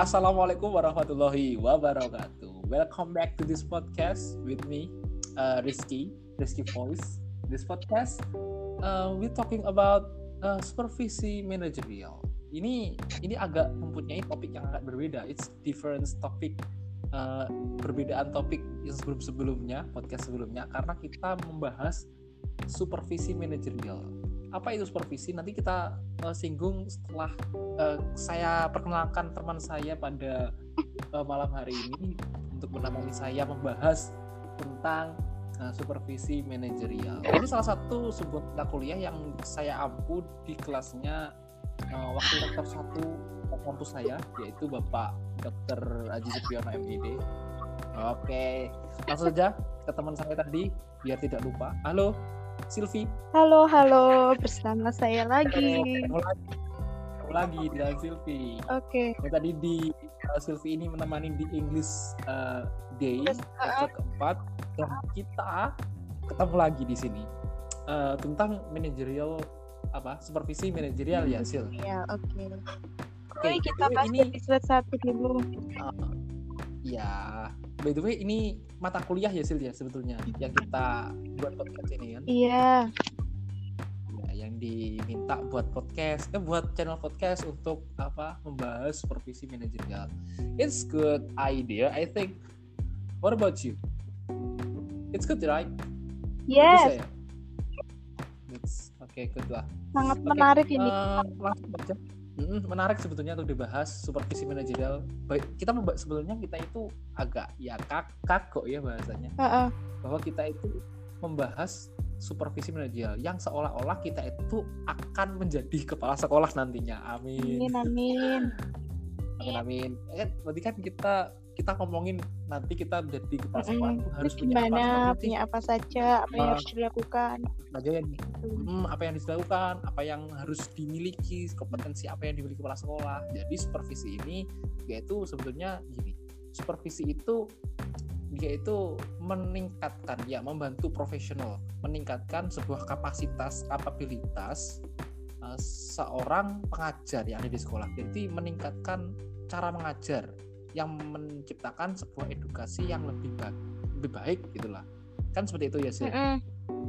Assalamualaikum 0.00 0.72
warahmatullahi 0.72 1.60
wabarakatuh. 1.60 2.72
Welcome 2.72 3.12
back 3.12 3.36
to 3.36 3.44
this 3.44 3.60
podcast 3.60 4.32
with 4.48 4.64
me, 4.64 4.88
uh, 5.36 5.60
Rizky, 5.60 6.08
Rizky 6.40 6.64
Voice. 6.72 7.20
This 7.52 7.68
podcast, 7.68 8.24
uh, 8.80 9.12
we 9.12 9.28
talking 9.28 9.60
about 9.68 10.08
uh, 10.40 10.56
supervisi 10.64 11.44
managerial. 11.44 12.24
Ini 12.48 12.96
ini 13.20 13.36
agak 13.36 13.76
mempunyai 13.76 14.24
topik 14.24 14.56
yang 14.56 14.64
agak 14.72 14.88
berbeda. 14.88 15.28
It's 15.28 15.52
different 15.68 16.08
topic, 16.24 16.56
uh, 17.12 17.52
perbedaan 17.84 18.32
topik 18.32 18.64
yang 18.88 18.96
sebelum 18.96 19.20
sebelumnya 19.20 19.84
podcast 19.92 20.32
sebelumnya 20.32 20.64
karena 20.72 20.96
kita 20.96 21.36
membahas 21.44 22.08
supervisi 22.72 23.36
manajerial. 23.36 24.00
Apa 24.50 24.74
itu 24.74 24.86
supervisi? 24.86 25.30
Nanti 25.30 25.54
kita 25.54 25.94
uh, 26.26 26.34
singgung 26.34 26.90
setelah 26.90 27.30
uh, 27.78 27.98
saya 28.18 28.66
perkenalkan 28.70 29.30
teman 29.30 29.62
saya 29.62 29.94
pada 29.94 30.50
uh, 31.14 31.24
malam 31.24 31.50
hari 31.54 31.74
ini 31.74 32.18
untuk 32.58 32.74
menemani 32.74 33.14
saya 33.14 33.46
membahas 33.46 34.10
tentang 34.58 35.14
uh, 35.62 35.70
supervisi 35.70 36.42
manajerial. 36.42 37.22
Ini 37.22 37.46
salah 37.46 37.74
satu 37.74 38.10
sebuah 38.10 38.42
mata 38.52 38.64
kuliah 38.66 38.98
yang 38.98 39.38
saya 39.46 39.86
ampu 39.86 40.26
di 40.42 40.58
kelasnya 40.58 41.30
uh, 41.94 42.10
waktu 42.18 42.34
rektor 42.50 42.66
satu 42.66 43.04
kampus 43.60 43.92
saya 43.92 44.16
yaitu 44.40 44.64
Bapak 44.66 45.12
Dr. 45.44 46.10
Aji 46.10 46.28
Supriyono 46.32 46.70
MID. 46.80 47.06
Oke, 48.00 48.72
langsung 49.04 49.28
saja 49.28 49.52
ke 49.84 49.92
teman 49.92 50.16
saya 50.16 50.32
tadi 50.32 50.72
biar 51.04 51.20
tidak 51.20 51.44
lupa. 51.44 51.76
Halo, 51.84 52.16
Silvi. 52.68 53.08
Halo, 53.32 53.64
halo, 53.64 54.34
bersama 54.36 54.90
saya 54.90 55.24
lagi. 55.24 55.80
Ketemu 55.80 56.18
lagi, 56.20 56.44
ketemu 56.50 57.32
lagi 57.32 57.62
dengan 57.72 57.94
Silvi. 57.96 58.40
Oke. 58.68 59.04
Yang 59.22 59.32
tadi 59.32 59.50
di 59.62 59.76
uh, 60.28 60.40
Silvi 60.42 60.76
ini 60.76 60.86
menemani 60.90 61.32
di 61.38 61.46
English 61.54 61.88
uh, 62.26 62.66
Day 63.00 63.24
Yes, 63.24 63.40
episode 63.62 63.92
keempat 63.96 64.36
dan 64.76 64.90
kita 65.16 65.52
ketemu 66.28 66.54
lagi 66.54 66.82
di 66.84 66.96
sini 66.98 67.22
uh, 67.88 68.14
tentang 68.20 68.60
manajerial 68.70 69.40
apa 69.96 70.20
supervisi 70.20 70.68
manajerial 70.70 71.24
ya 71.26 71.40
Sil. 71.46 71.66
Iya, 71.72 72.04
oke. 72.12 72.44
Oke, 73.40 73.56
Oke, 73.56 73.62
kita 73.64 73.88
the 73.88 73.88
way, 73.88 73.94
bahas 73.96 74.10
ini 74.12 74.18
episode 74.28 74.64
satu 74.68 74.94
dulu. 75.00 75.40
uh, 75.80 76.10
ya 76.84 77.48
by 77.80 77.90
the 77.90 78.00
way 78.00 78.14
ini 78.16 78.38
mata 78.76 79.00
kuliah 79.00 79.28
ya 79.28 79.40
Sil 79.44 79.56
ya 79.56 79.72
sebetulnya 79.72 80.20
yang 80.36 80.52
kita 80.52 81.12
buat 81.36 81.52
podcast 81.54 81.90
ini 81.92 82.06
kan. 82.14 82.22
Iya, 82.24 82.68
Ya, 84.20 84.46
yang 84.46 84.60
diminta 84.60 85.40
buat 85.48 85.64
podcast, 85.70 86.28
eh 86.30 86.38
buat 86.38 86.76
channel 86.76 86.96
podcast 86.96 87.44
untuk 87.44 87.88
apa 87.96 88.36
membahas 88.42 89.00
supervisi 89.00 89.48
manajerial. 89.48 90.12
It's 90.56 90.84
good 90.84 91.24
idea, 91.36 91.88
I 91.90 92.04
think. 92.04 92.36
What 93.18 93.32
about 93.32 93.64
you? 93.64 93.80
It's 95.10 95.24
good, 95.24 95.40
right? 95.42 95.68
Yes, 96.44 97.00
ya? 97.00 97.06
It's 98.50 98.90
oke, 98.98 99.22
good 99.30 99.48
lah. 99.48 99.64
sangat 99.90 100.18
Oke, 100.18 100.26
menarik 100.26 100.68
ini. 100.68 100.84
eh, 100.84 101.22
langsung 101.38 101.70
aja. 101.74 101.94
Menarik 102.64 102.98
sebetulnya 102.98 103.36
untuk 103.36 103.52
dibahas 103.52 103.88
supervisi 104.04 104.44
manajerial. 104.48 105.04
Baik, 105.28 105.44
kita 105.60 105.74
sebetulnya 105.96 106.34
kita 106.40 106.56
itu 106.60 106.88
agak 107.16 107.52
ya 107.60 107.76
kak 107.88 108.12
kagok 108.24 108.64
ya 108.66 108.80
bahasanya 108.80 109.30
Heeh. 109.36 109.68
bahwa 110.00 110.18
kita 110.20 110.48
itu 110.48 110.80
membahas 111.20 111.92
supervisi 112.20 112.72
manajerial 112.72 113.16
yang 113.16 113.40
seolah-olah 113.40 114.00
kita 114.04 114.28
itu 114.28 114.64
akan 114.84 115.40
menjadi 115.40 115.96
kepala 115.96 116.16
sekolah 116.16 116.52
nantinya. 116.52 117.00
Amin. 117.16 117.60
Amin, 117.60 117.72
amin. 117.76 118.42
Amin 119.40 119.56
amin. 119.56 119.90
Eh, 120.12 120.28
berarti 120.44 120.60
kan 120.60 120.74
kita 120.76 121.32
kita 121.60 121.76
ngomongin 121.76 122.16
nanti 122.48 122.72
kita 122.72 123.04
kepala 123.36 123.60
sekolah 123.60 123.92
Mm-mm. 123.92 124.00
itu 124.00 124.10
harus 124.16 124.32
punya 124.32 124.54
apa 124.56 124.64
gimana, 124.64 124.80
seperti 124.80 125.20
punya 125.20 125.38
apa 125.44 125.58
saja, 125.60 126.06
apa 126.24 126.32
yang 126.32 126.40
Ah. 126.40 126.50
harus 126.56 126.66
dilakukan. 126.72 127.38
aja 127.70 127.90
yang 128.02 128.06
hmm, 128.42 128.84
apa 128.90 129.02
yang 129.06 129.14
dilakukan, 129.14 129.74
apa 129.84 130.00
yang 130.02 130.22
harus 130.34 130.60
dimiliki, 130.74 131.46
kompetensi 131.54 132.08
apa 132.08 132.26
yang 132.26 132.40
dimiliki 132.40 132.58
kepala 132.58 132.74
sekolah. 132.74 133.18
Jadi 133.36 133.54
supervisi 133.60 134.08
ini 134.16 134.48
yaitu 134.88 135.22
sebetulnya 135.28 135.78
gini. 135.94 136.16
Supervisi 136.50 137.06
itu 137.06 137.46
dia 138.34 138.56
itu 138.58 138.98
meningkatkan 139.22 140.18
ya 140.26 140.40
membantu 140.42 140.90
profesional, 140.90 141.62
meningkatkan 141.84 142.50
sebuah 142.50 142.86
kapasitas, 142.88 143.66
kapabilitas 143.70 144.82
uh, 145.44 145.58
seorang 145.60 146.62
pengajar 146.70 147.22
yang 147.26 147.38
ada 147.42 147.50
di 147.50 147.58
sekolah. 147.60 147.86
Jadi 147.94 148.26
meningkatkan 148.30 149.14
cara 149.50 149.74
mengajar 149.74 150.30
yang 150.72 150.90
menciptakan 150.94 151.94
sebuah 151.94 152.30
edukasi 152.30 152.86
yang 152.86 153.02
lebih 153.06 153.30
baik, 153.36 153.56
lebih 153.98 154.10
baik 154.10 154.38
gitulah. 154.54 154.84
Kan 155.30 155.46
seperti 155.46 155.66
itu 155.70 155.78
ya 155.86 155.92
sih 155.94 156.10
Mm-mm. 156.10 156.36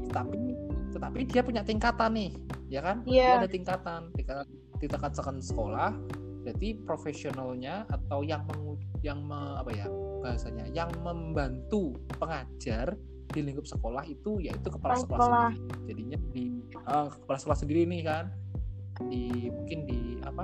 tapi 0.09 0.57
tetapi 0.91 1.19
dia 1.23 1.41
punya 1.45 1.61
tingkatan 1.61 2.11
nih 2.17 2.31
ya 2.67 2.81
kan 2.81 3.05
Iya. 3.05 3.21
dia 3.21 3.33
ada 3.45 3.49
tingkatan 3.49 4.01
tingkatan 4.17 4.47
tingkatan 4.81 5.37
sekolah 5.39 5.91
jadi 6.41 6.73
profesionalnya 6.89 7.85
atau 7.85 8.25
yang 8.25 8.41
mengu, 8.49 8.73
yang 9.05 9.21
me- 9.21 9.61
apa 9.61 9.71
ya 9.71 9.85
bahasanya 10.25 10.65
yang 10.73 10.89
membantu 11.05 11.93
pengajar 12.17 12.97
di 13.29 13.39
lingkup 13.45 13.69
sekolah 13.69 14.03
itu 14.09 14.41
yaitu 14.41 14.67
kepala 14.67 14.97
sekolah, 14.99 15.21
sekolah. 15.21 15.49
sendiri 15.53 15.85
jadinya 15.87 16.17
di 16.33 16.43
eh, 16.75 17.07
kepala 17.21 17.37
sekolah 17.37 17.57
sendiri 17.61 17.81
nih 17.87 18.01
kan 18.03 18.25
di 19.05 19.47
mungkin 19.53 19.79
di 19.85 19.99
apa 20.25 20.43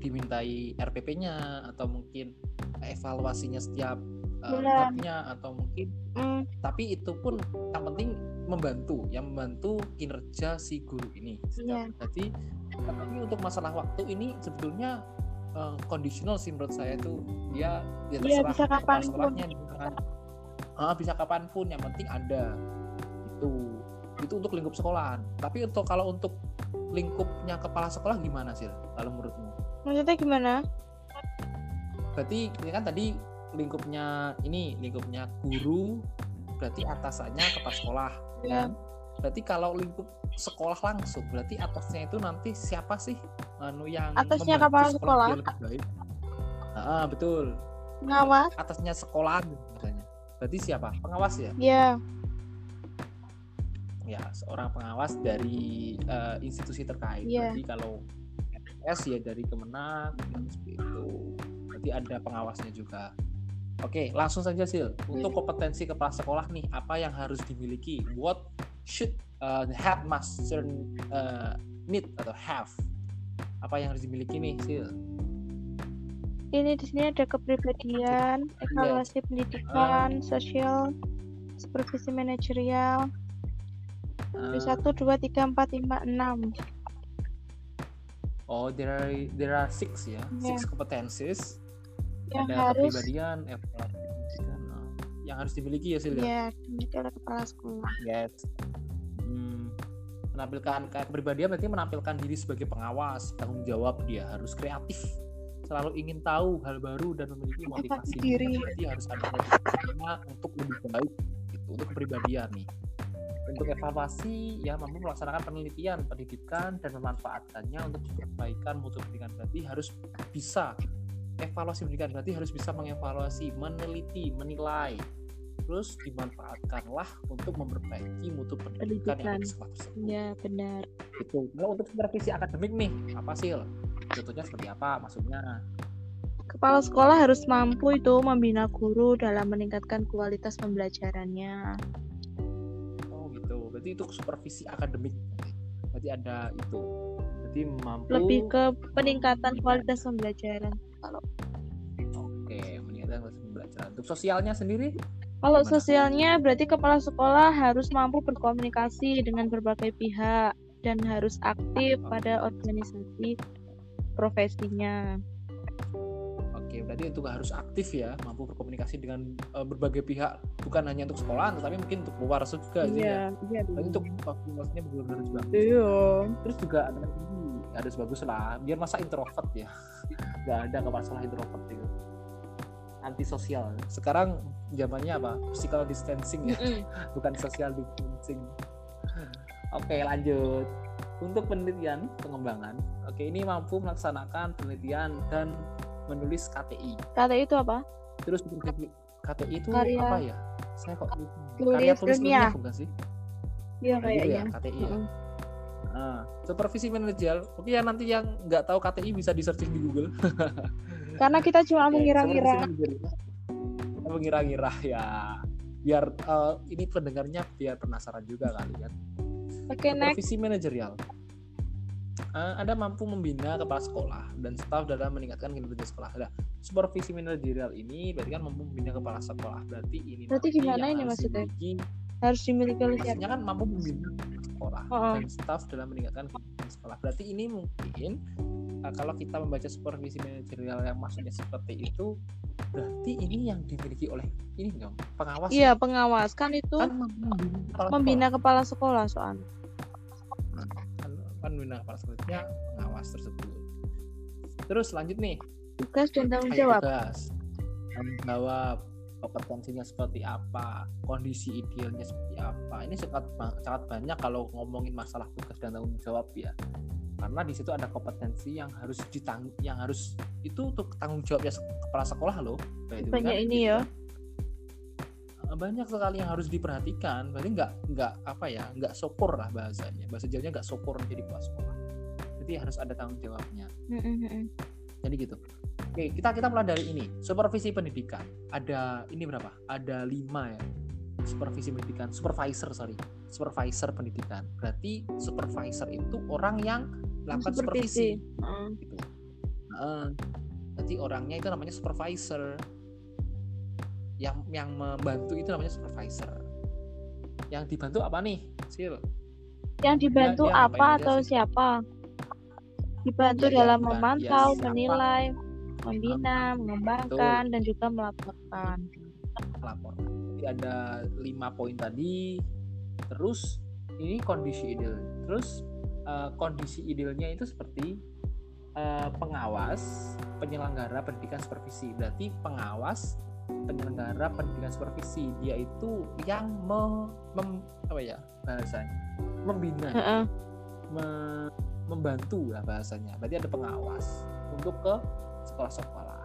dimintai 0.00 0.74
RPP-nya 0.80 1.68
atau 1.74 1.86
mungkin 1.86 2.32
evaluasinya 2.80 3.60
setiap 3.60 4.00
babnya 4.40 5.36
atau 5.36 5.52
mungkin. 5.52 5.92
Mm, 6.16 6.48
tapi 6.64 6.96
itu 6.96 7.12
pun 7.20 7.36
yang 7.76 7.84
penting 7.92 8.08
membantu 8.48 9.04
yang 9.12 9.30
membantu 9.30 9.78
kinerja 10.00 10.56
si 10.56 10.80
guru 10.82 11.06
ini. 11.14 11.36
Iya. 11.60 11.92
jadi 12.00 12.32
tapi 12.80 13.20
untuk 13.20 13.38
masalah 13.44 13.76
waktu 13.76 14.08
ini 14.08 14.32
sebetulnya 14.40 15.04
eh, 15.52 15.76
conditional 15.86 16.40
sih 16.40 16.50
menurut 16.56 16.72
saya 16.72 16.96
itu 16.96 17.20
dia 17.52 17.84
dia 18.08 18.18
Iya, 18.24 18.40
terserah 18.40 18.50
bisa 18.50 18.64
kepala 18.64 18.74
kapan 18.80 18.98
pun. 18.98 19.06
sekolahnya 19.06 19.44
misalkan 19.52 19.92
Ah, 20.80 20.96
bisa 20.96 21.12
kapan 21.12 21.44
pun 21.52 21.68
yang 21.68 21.82
penting 21.84 22.08
ada. 22.08 22.56
Itu 23.36 23.52
itu 24.24 24.32
untuk 24.40 24.56
lingkup 24.56 24.72
sekolahan. 24.72 25.20
Tapi 25.36 25.68
untuk 25.68 25.84
kalau 25.84 26.08
untuk 26.08 26.40
lingkupnya 26.90 27.60
kepala 27.60 27.92
sekolah 27.92 28.16
gimana 28.18 28.56
sih 28.56 28.66
kalau 28.96 29.12
menurutmu 29.12 29.49
Maksudnya 29.82 30.16
gimana? 30.16 30.52
berarti 32.10 32.50
ini 32.50 32.70
kan 32.70 32.82
tadi 32.82 33.14
lingkupnya 33.54 34.34
ini 34.42 34.74
lingkupnya 34.76 35.30
guru 35.40 36.02
berarti 36.58 36.82
atasannya 36.82 37.46
kepala 37.54 37.72
sekolah 37.72 38.12
Iya. 38.42 38.50
kan? 38.66 38.70
berarti 39.22 39.40
kalau 39.40 39.70
lingkup 39.72 40.04
sekolah 40.34 40.76
langsung 40.82 41.22
berarti 41.30 41.54
atasnya 41.56 42.10
itu 42.10 42.18
nanti 42.18 42.50
siapa 42.50 42.98
sih 42.98 43.14
anu 43.58 43.86
yang 43.86 44.10
Atasnya 44.16 44.58
kepala 44.58 44.90
sekolah? 44.90 45.28
lebih 45.32 45.54
baik 45.62 45.82
ah 46.74 47.06
betul 47.06 47.54
Pengawas? 48.02 48.50
atasnya 48.58 48.92
sekolah 48.92 49.38
misalnya 49.46 50.04
berarti 50.42 50.58
siapa 50.58 50.90
pengawas 50.98 51.34
ya 51.38 51.52
Iya. 51.56 51.86
ya 54.04 54.22
seorang 54.34 54.74
pengawas 54.74 55.14
dari 55.22 55.94
eh, 55.96 56.36
institusi 56.42 56.82
terkait 56.82 57.22
Iya. 57.24 57.54
berarti 57.54 57.62
kalau 57.64 58.02
S 58.84 59.06
ya 59.08 59.18
dari 59.20 59.44
Kemenag 59.46 60.16
seperti 60.48 60.76
itu. 60.76 61.04
Berarti 61.68 61.88
ada 61.92 62.16
pengawasnya 62.20 62.70
juga. 62.72 63.12
Oke 63.80 64.12
langsung 64.12 64.44
saja 64.44 64.68
sil. 64.68 64.92
Untuk 65.08 65.32
kompetensi 65.32 65.88
kepala 65.88 66.12
sekolah 66.12 66.46
nih 66.52 66.68
apa 66.72 67.00
yang 67.00 67.12
harus 67.16 67.40
dimiliki? 67.48 68.04
What 68.12 68.44
should 68.84 69.16
uh, 69.40 69.64
headmaster 69.72 70.64
uh, 71.12 71.56
need 71.88 72.08
atau 72.20 72.36
have? 72.36 72.68
Apa 73.64 73.80
yang 73.80 73.92
harus 73.92 74.04
dimiliki 74.04 74.36
nih 74.36 74.56
sil? 74.64 74.88
Ini 76.50 76.74
di 76.74 76.82
sini 76.82 77.14
ada 77.14 77.22
kepribadian, 77.30 78.50
evaluasi 78.58 79.22
pendidikan, 79.30 80.18
sosial, 80.18 80.90
supervisi 81.54 82.10
manajerial. 82.10 83.06
Uh, 84.34 84.50
Ada 84.50 84.74
satu, 84.74 84.90
dua, 84.90 85.14
tiga, 85.14 85.46
empat, 85.46 85.70
lima, 85.70 86.02
enam. 86.02 86.50
Oh 88.50 88.68
there 88.68 88.90
are 88.90 89.08
there 89.38 89.54
are 89.54 89.70
six 89.70 90.04
ya 90.04 90.18
Iya. 90.36 90.42
six 90.50 90.66
competencies 90.66 91.62
Yang 92.30 92.46
ada 92.46 92.54
harus 92.62 92.90
kepribadian 92.94 93.36
evaluasi 93.46 93.96
pendidikan, 93.96 94.60
uh, 94.68 94.86
yang 95.22 95.36
harus 95.38 95.52
dimiliki 95.54 95.88
ya 95.94 95.98
sil 96.02 96.14
ya? 96.14 96.22
ya 96.22 96.42
dimiliki 96.58 96.94
oleh 96.94 97.12
kepala 97.14 97.42
sekolah. 97.42 97.92
Yes. 98.02 98.34
Hmm, 99.20 99.74
menampilkan 100.34 100.80
kayak 100.90 101.06
kepribadian 101.10 101.50
berarti 101.50 101.66
menampilkan 101.66 102.14
diri 102.18 102.34
sebagai 102.34 102.66
pengawas, 102.66 103.34
tanggung 103.34 103.66
jawab 103.66 104.06
dia 104.06 104.30
harus 104.30 104.54
kreatif, 104.54 104.98
selalu 105.66 105.98
ingin 105.98 106.22
tahu 106.22 106.62
hal 106.62 106.78
baru 106.78 107.18
dan 107.18 107.34
memiliki 107.34 107.66
motivasi. 107.66 108.14
diri. 108.22 108.58
Berarti 108.58 108.84
harus 108.86 109.06
ada 109.10 109.26
motivasinya 109.26 110.12
untuk 110.30 110.50
lebih 110.54 110.78
baik 110.86 111.12
gitu 111.50 111.66
untuk 111.74 111.86
kepribadian 111.90 112.48
nih. 112.54 112.66
Untuk 113.50 113.66
evaluasi 113.66 114.62
ya 114.62 114.78
mampu 114.78 115.02
melaksanakan 115.02 115.42
penelitian, 115.42 116.06
pendidikan 116.06 116.78
dan 116.78 116.94
memanfaatkannya 116.94 117.80
untuk 117.90 118.00
perbaikan 118.14 118.78
mutu 118.78 119.02
pendidikan 119.02 119.30
berarti 119.34 119.60
harus 119.66 119.90
bisa 120.30 120.78
evaluasi 121.40 121.88
pendidikan 121.88 122.12
berarti 122.14 122.32
harus 122.36 122.50
bisa 122.52 122.70
mengevaluasi 122.70 123.50
meneliti 123.56 124.30
menilai 124.36 124.94
terus 125.70 125.94
dimanfaatkanlah 126.02 127.06
untuk 127.30 127.54
memperbaiki 127.54 128.26
mutu 128.34 128.58
pendidikan, 128.58 129.22
yang 129.22 129.38
ada 129.38 129.38
di 129.38 129.46
sekolah 129.46 129.70
tersebut. 129.70 130.02
Ya, 130.02 130.26
benar. 130.42 130.82
Itu. 131.22 131.46
Kalau 131.54 131.78
untuk 131.78 131.86
supervisi 131.86 132.34
akademik 132.34 132.74
nih, 132.74 132.90
apa 133.14 133.32
sih? 133.38 133.54
Contohnya 134.10 134.42
seperti 134.42 134.66
apa 134.66 134.98
maksudnya? 134.98 135.62
Kepala 136.50 136.82
sekolah 136.82 137.22
harus 137.22 137.46
mampu 137.46 137.94
itu 137.94 138.18
membina 138.18 138.66
guru 138.66 139.14
dalam 139.14 139.46
meningkatkan 139.54 140.02
kualitas 140.10 140.58
pembelajarannya. 140.58 141.78
Berarti 143.80 143.96
itu 143.96 144.04
supervisi 144.12 144.62
akademik. 144.68 145.16
Berarti 145.88 146.08
ada 146.12 146.52
itu. 146.52 146.82
Berarti 147.16 147.60
mampu 147.80 148.12
Lebih 148.12 148.40
ke 148.52 148.62
peningkatan 148.92 149.56
kualitas 149.64 150.04
pembelajaran. 150.04 150.76
Kalau 151.00 151.20
Oke, 152.20 152.60
meningkatkan 152.84 153.24
kualitas 153.24 153.40
pembelajaran. 153.48 153.88
Untuk 153.96 154.04
sosialnya 154.04 154.52
sendiri 154.52 154.92
kalau 155.40 155.64
Gimana? 155.64 155.72
sosialnya 155.72 156.30
berarti 156.36 156.68
kepala 156.68 157.00
sekolah 157.00 157.48
harus 157.56 157.88
mampu 157.88 158.20
berkomunikasi 158.20 159.24
dengan 159.24 159.48
berbagai 159.48 159.96
pihak 159.96 160.52
dan 160.84 161.00
harus 161.00 161.40
aktif 161.40 161.96
pada 162.12 162.44
organisasi 162.44 163.40
profesinya. 164.20 165.16
Oke, 166.70 166.86
berarti 166.86 167.10
itu 167.10 167.18
harus 167.26 167.50
aktif 167.50 167.90
ya, 167.90 168.14
mampu 168.22 168.46
berkomunikasi 168.46 169.02
dengan 169.02 169.34
eh, 169.58 169.66
berbagai 169.66 170.06
pihak, 170.06 170.38
bukan 170.62 170.86
hanya 170.86 171.02
untuk 171.10 171.18
sekolahan, 171.18 171.58
tetapi 171.58 171.82
mungkin 171.82 171.98
untuk 172.06 172.16
luar 172.22 172.46
juga 172.46 172.86
sih 172.86 173.02
ya. 173.02 173.34
iya. 173.50 173.66
Berarti 173.66 173.88
untuk 173.90 174.04
komunikasinya 174.22 174.82
benar-benar 174.86 175.16
harus 175.18 175.30
bagus. 175.34 175.50
Iya. 175.50 175.90
Terus 176.46 176.56
juga 176.62 176.80
ada 176.86 176.98
lagi, 177.02 177.22
harus 177.74 177.94
bagus 177.98 178.20
lah, 178.22 178.54
biar 178.62 178.78
masa 178.78 179.02
introvert 179.02 179.50
ya, 179.50 179.66
nggak 180.46 180.58
ada 180.70 180.76
kepala 180.78 181.02
sekolah 181.02 181.22
introvert 181.26 181.62
gitu. 181.66 181.86
Antisosial. 183.02 183.66
Sekarang 183.90 184.28
zamannya 184.70 185.12
apa? 185.18 185.32
Physical 185.50 185.82
distancing 185.90 186.54
ya, 186.54 186.58
bukan 187.18 187.34
social 187.34 187.74
distancing. 187.74 188.38
Oke, 189.74 190.06
lanjut. 190.06 190.70
Untuk 191.18 191.50
penelitian 191.50 192.06
pengembangan, 192.22 192.78
oke 193.10 193.18
ini 193.26 193.42
mampu 193.42 193.82
melaksanakan 193.82 194.54
penelitian 194.54 195.18
dan 195.34 195.58
menulis 196.10 196.50
KTI. 196.50 196.98
Kata 197.14 197.34
itu 197.38 197.54
apa? 197.54 197.86
Terus 198.26 198.42
KTI 199.22 199.54
itu 199.54 199.70
Karya- 199.70 200.02
apa 200.02 200.16
ya? 200.18 200.36
Saya 200.74 200.94
kok. 200.98 201.08
Tulis 201.60 201.76
karya 201.76 201.92
tulis 201.94 202.18
ilmiah. 202.18 202.50
ilmiah 202.50 202.52
bukan 202.58 202.72
sih? 202.74 202.88
Iya 203.80 203.96
Kayak 204.02 204.18
kayaknya. 204.20 204.42
ya, 204.42 204.54
KTI 204.58 204.70
ya. 204.74 204.88
Mm-mm. 204.90 205.04
Nah, 205.90 206.18
supervisi 206.44 206.86
manajerial. 206.92 207.38
Oke 207.56 207.70
ya 207.72 207.80
nanti 207.80 208.04
yang 208.06 208.24
nggak 208.44 208.62
tahu 208.66 208.78
KTI 208.78 209.10
bisa 209.14 209.30
di 209.30 209.42
searching 209.42 209.70
di 209.70 209.78
Google. 209.80 210.08
Karena 211.20 211.38
kita 211.40 211.60
cuma 211.64 211.88
mengira-ngira. 211.88 212.66
Mengira-ngira 214.02 214.72
ya. 214.82 215.04
Biar 215.80 216.04
eh, 216.12 216.54
ini 216.68 216.84
pendengarnya 216.84 217.40
biar 217.56 217.80
penasaran 217.80 218.24
juga 218.26 218.52
kali 218.52 218.74
kan. 218.76 218.92
Oke, 219.70 219.94
next. 219.94 220.18
Supervisi 220.18 220.34
manajerial. 220.36 220.92
Eh, 222.30 222.54
Anda 222.62 222.78
mampu 222.78 223.08
membina 223.10 223.58
kepala 223.58 223.82
sekolah 223.82 224.24
dan 224.38 224.54
staf 224.54 224.86
dalam 224.86 225.18
meningkatkan 225.18 225.50
kinerja 225.50 225.82
sekolah. 225.82 226.10
Nah, 226.14 226.30
supervisi 226.62 227.10
manajerial 227.10 227.74
ini 227.74 228.14
berarti 228.14 228.30
kan 228.30 228.42
mampu 228.46 228.62
membina 228.70 228.94
kepala 228.94 229.18
sekolah. 229.18 229.60
Berarti 229.66 229.98
ini 229.98 230.24
Berarti 230.30 230.48
gimana 230.54 230.84
ini 230.90 231.02
maksudnya? 231.02 231.46
dimiliki 231.50 231.70
Harus 232.20 232.40
dimiliki 232.44 232.82
oleh 232.84 232.98
siapa? 233.00 233.32
kan 233.32 233.40
mampu 233.40 233.64
membina 233.66 234.08
sekolah 234.46 234.84
Oh. 234.92 235.16
dan 235.16 235.26
staf 235.26 235.64
dalam 235.72 235.90
meningkatkan 235.90 236.28
kinerja 236.28 236.70
sekolah. 236.70 236.96
Berarti 237.00 237.24
ini 237.32 237.44
mungkin 237.48 238.20
uh, 238.84 238.92
kalau 238.94 239.16
kita 239.16 239.36
membaca 239.40 239.66
supervisi 239.66 240.20
manajerial 240.20 240.84
yang 240.84 240.98
maksudnya 241.00 241.32
seperti 241.32 241.88
itu, 241.88 242.14
berarti 242.70 243.12
ini 243.18 243.48
yang 243.50 243.64
dimiliki 243.64 244.06
oleh 244.06 244.28
ini 244.54 244.70
dong 244.76 244.92
pengawas. 245.16 245.50
Iya, 245.50 245.72
ya? 245.72 245.80
pengawas 245.80 246.36
kan 246.36 246.52
itu 246.52 246.76
kan 246.76 246.92
membina 246.92 247.58
kepala 247.72 247.88
membina 247.90 248.26
kepala 248.30 248.62
sekolah 248.62 249.04
soalnya. 249.08 249.46
Kan, 251.40 251.50
membina 251.56 251.80
kepala 251.82 251.98
sekolahnya 251.98 252.40
pengawas 252.76 253.08
tersebut. 253.12 253.48
Terus 254.68 254.88
lanjut 254.94 255.18
nih, 255.18 255.36
Tugas 255.80 256.12
dan 256.12 256.28
tanggung 256.28 256.52
jawab. 256.52 256.80
tugas. 256.84 257.32
Tanggung 257.96 258.20
jawab 258.28 258.76
kompetensinya 259.20 259.84
seperti 259.84 260.24
apa, 260.24 260.88
kondisi 261.04 261.60
idealnya 261.60 262.04
seperti 262.04 262.40
apa. 262.40 262.84
Ini 262.88 262.96
sangat 262.96 263.24
sangat 263.60 263.82
banyak 263.88 264.16
kalau 264.16 264.48
ngomongin 264.56 264.96
masalah 264.96 265.28
tugas 265.36 265.60
dan 265.60 265.76
tanggung 265.76 265.96
jawab 266.00 266.28
ya. 266.32 266.52
Karena 267.20 267.44
di 267.44 267.52
situ 267.52 267.68
ada 267.68 267.84
kompetensi 267.92 268.56
yang 268.56 268.72
harus 268.80 268.96
ditang 269.12 269.52
yang 269.60 269.76
harus 269.76 270.16
itu 270.40 270.72
untuk 270.72 270.96
tanggung 270.96 271.20
jawabnya 271.20 271.52
kepala 271.88 272.04
sekolah 272.08 272.36
loh. 272.40 272.56
Gitu 272.88 273.12
Banyak 273.12 273.34
kan, 273.36 273.44
ini 273.44 273.58
gitu 273.60 273.68
ya. 273.68 273.78
kan. 273.84 273.99
Banyak 275.50 275.86
sekali 275.90 276.22
yang 276.22 276.30
harus 276.30 276.46
diperhatikan. 276.46 277.34
Berarti 277.34 277.50
nggak 277.50 277.70
nggak 277.90 278.12
apa 278.22 278.46
ya, 278.46 278.64
nggak 278.70 278.94
sopor 278.94 279.34
lah 279.34 279.50
bahasanya. 279.50 280.06
Bahasa 280.06 280.30
Jawanya 280.30 280.60
nggak 280.60 280.66
sopor 280.66 280.96
jadi 281.10 281.26
kepala 281.26 281.42
sekolah. 281.42 281.74
Jadi 282.40 282.52
harus 282.56 282.76
ada 282.78 282.92
tanggung 282.94 283.18
jawabnya. 283.18 283.66
Jadi 285.00 285.14
gitu. 285.16 285.36
Oke, 285.90 286.14
kita 286.14 286.30
kita 286.30 286.46
mulai 286.46 286.70
dari 286.70 286.86
ini. 286.86 287.04
Supervisi 287.18 287.74
pendidikan. 287.74 288.22
Ada 288.54 289.10
ini 289.10 289.26
berapa? 289.26 289.50
Ada 289.66 290.06
lima 290.06 290.54
ya. 290.54 290.62
Supervisi 291.26 291.68
pendidikan, 291.68 292.08
supervisor 292.14 292.72
sorry, 292.72 292.96
supervisor 293.28 293.92
pendidikan. 293.92 294.46
Berarti 294.56 295.04
supervisor 295.20 295.92
itu 295.92 296.16
orang 296.32 296.56
yang 296.64 296.88
melakukan 297.28 297.52
supervisi. 297.52 298.16
Supervisi. 298.16 298.40
Heeh. 298.40 298.66
Gitu. 298.80 298.94
Heeh. 299.76 300.04
Berarti 300.78 300.94
orangnya 300.96 301.36
itu 301.36 301.48
namanya 301.52 301.72
supervisor. 301.76 302.56
Yang 304.20 304.36
yang 304.52 304.76
membantu 304.76 305.34
itu 305.34 305.48
namanya 305.48 305.72
supervisor. 305.72 306.44
Yang 307.48 307.74
dibantu 307.74 308.04
apa 308.04 308.20
nih? 308.20 308.44
Sil. 308.68 308.94
Yang 309.80 309.96
dibantu 310.06 310.44
ngapain 310.46 310.60
apa 310.76 310.86
atau 311.00 311.16
sih? 311.18 311.26
siapa? 311.32 311.68
Dibantu 313.00 313.48
Ya, 313.48 313.50
ya, 313.50 313.56
dalam 313.64 313.80
bukan. 313.80 313.90
memantau, 313.96 314.46
Ya, 314.52 314.54
siapa? 314.54 314.64
menilai, 314.68 315.22
membina, 315.80 316.38
mengembangkan, 316.52 317.42
dan 317.48 317.60
juga 317.64 317.86
melaporkan. 317.88 318.78
lapor. 319.60 319.92
Jadi 320.36 320.44
ada 320.44 320.74
lima 321.16 321.48
poin 321.52 321.72
tadi. 321.72 322.36
Terus 323.08 323.56
ini 323.96 324.20
kondisi 324.20 324.76
ideal. 324.76 325.00
Terus 325.24 325.64
eh, 326.04 326.28
kondisi 326.36 326.84
idealnya 326.84 327.32
itu 327.32 327.48
seperti 327.48 327.96
eh, 328.76 329.08
pengawas, 329.16 330.12
penyelenggara 330.40 331.00
pendidikan 331.00 331.40
supervisi. 331.40 331.92
Berarti 331.96 332.28
pengawas, 332.44 333.16
penyelenggara 333.68 334.26
pendidikan 334.34 334.72
supervisi 334.72 335.30
dia 335.42 335.58
itu 335.60 336.06
yang 336.24 336.50
me, 336.64 337.10
mem- 337.36 337.64
apa 337.90 338.00
ya 338.00 338.18
bahasanya 338.46 338.96
membina, 339.44 339.88
Heeh. 339.92 340.22
me- 340.94 341.52
membantu 341.90 342.54
lah 342.54 342.62
bahasanya. 342.62 343.18
Berarti 343.18 343.42
ada 343.42 343.48
pengawas 343.50 344.06
untuk 344.54 344.78
ke 344.80 344.94
sekolah-sekolah. 345.50 346.22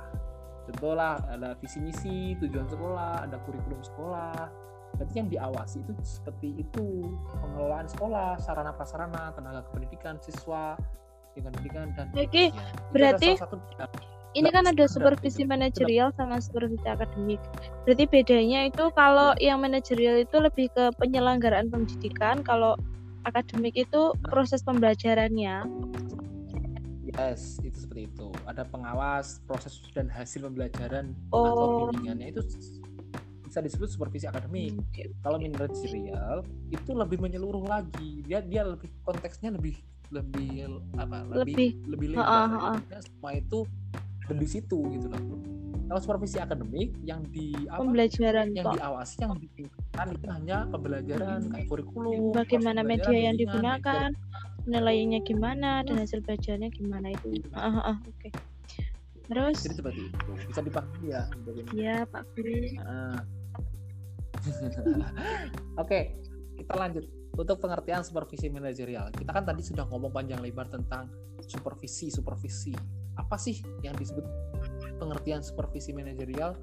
Contohlah 0.70 1.22
ada 1.30 1.58
visi 1.58 1.82
misi, 1.82 2.38
tujuan 2.38 2.70
sekolah, 2.70 3.26
ada 3.26 3.38
kurikulum 3.46 3.82
sekolah. 3.82 4.50
Berarti 4.96 5.14
yang 5.18 5.30
diawasi 5.30 5.84
itu 5.84 5.92
seperti 6.06 6.56
itu 6.62 7.04
pengelolaan 7.42 7.90
sekolah, 7.90 8.40
sarana 8.40 8.72
prasarana, 8.72 9.34
tenaga 9.36 9.66
kependidikan, 9.68 10.22
siswa, 10.24 10.78
lingkungan 11.36 11.52
pendidikan 11.60 11.86
dan 12.00 12.08
Oke, 12.16 12.50
adalah 12.50 12.92
berarti 12.96 13.30
salah 13.36 13.44
satu 13.44 13.58
Ini 14.36 14.52
kan 14.52 14.68
ada 14.68 14.84
supervisi 14.92 15.48
manajerial 15.48 16.12
sama 16.20 16.44
supervisi 16.44 16.84
akademik. 16.84 17.40
Berarti 17.88 18.04
bedanya 18.12 18.68
itu 18.68 18.92
kalau 18.92 19.32
yang 19.40 19.64
manajerial 19.64 20.28
itu 20.28 20.36
lebih 20.44 20.68
ke 20.76 20.92
penyelenggaraan 21.00 21.72
pendidikan, 21.72 22.44
kalau 22.44 22.76
akademik 23.24 23.72
itu 23.80 24.12
proses 24.28 24.60
pembelajarannya. 24.68 25.64
Yes, 27.16 27.64
itu 27.64 27.88
seperti 27.88 28.12
itu. 28.12 28.28
Ada 28.44 28.68
pengawas, 28.68 29.40
proses 29.48 29.80
dan 29.96 30.12
hasil 30.12 30.52
pembelajaran 30.52 31.16
Oh. 31.32 31.48
atau 31.48 31.68
bimbingannya 31.96 32.36
itu 32.36 32.44
bisa 33.48 33.64
disebut 33.64 33.88
supervisi 33.88 34.28
akademik. 34.28 34.84
Kalau 35.24 35.40
manajerial 35.40 36.44
itu 36.76 36.92
lebih 36.92 37.24
menyeluruh 37.24 37.64
lagi. 37.64 38.20
Dia 38.28 38.44
dia 38.44 38.68
lebih 38.68 38.92
konteksnya 39.08 39.56
lebih 39.56 39.80
lebih 40.12 40.84
apa? 41.00 41.24
Lebih 41.24 41.88
lebih 41.88 42.20
Ha-ha, 42.20 42.52
lebar. 42.52 42.84
Jadi 42.84 43.00
Semua 43.00 43.32
itu 43.32 43.64
di 44.34 44.48
situ 44.50 44.80
gitu 44.90 45.06
loh. 45.06 45.22
Kalau 45.86 46.02
supervisi 46.02 46.42
akademik 46.42 46.98
yang 47.06 47.22
di 47.30 47.54
apa? 47.70 47.86
Pembelajaran 47.86 48.58
yang 48.58 48.66
toh. 48.66 48.74
diawasi 48.74 49.16
yang 49.22 49.38
ditingkatkan 49.38 50.08
itu 50.18 50.26
hanya 50.34 50.58
pembelajaran 50.74 51.40
Hmm. 51.46 51.52
kayak 51.54 51.66
kurikulum, 51.70 52.34
Bagaimana 52.34 52.82
media 52.82 53.14
yang 53.14 53.38
digunakan, 53.38 54.10
penilaiannya 54.66 55.22
gimana, 55.22 55.86
dan 55.86 56.02
hasil 56.02 56.26
belajarnya 56.26 56.74
gimana 56.74 57.14
itu. 57.14 57.38
Iya. 57.38 57.54
Ah, 57.54 57.70
ah, 57.70 57.84
ah, 57.94 57.98
Oke. 58.02 58.34
Terus, 59.26 59.58
Jadi 59.62 59.76
seperti 59.78 60.02
itu. 60.10 60.32
Bisa 60.50 60.62
dipahami 60.62 61.08
ya. 61.10 61.24
bagaimana. 61.46 61.74
ya 61.74 61.96
Pak 62.10 62.24
Guru. 62.34 62.54
Ah. 62.82 63.22
Oke, 65.82 66.00
kita 66.56 66.74
lanjut 66.74 67.06
untuk 67.36 67.58
pengertian 67.60 68.02
supervisi 68.02 68.48
manajerial. 68.50 69.10
Kita 69.12 69.34
kan 69.34 69.44
tadi 69.44 69.62
sudah 69.62 69.86
ngomong 69.90 70.10
panjang 70.10 70.40
lebar 70.42 70.70
tentang 70.70 71.10
supervisi, 71.42 72.10
supervisi. 72.10 72.74
Apa 73.16 73.36
sih 73.40 73.64
yang 73.82 73.96
disebut 73.96 74.24
pengertian 75.00 75.44
supervisi 75.44 75.92
manajerial 75.92 76.56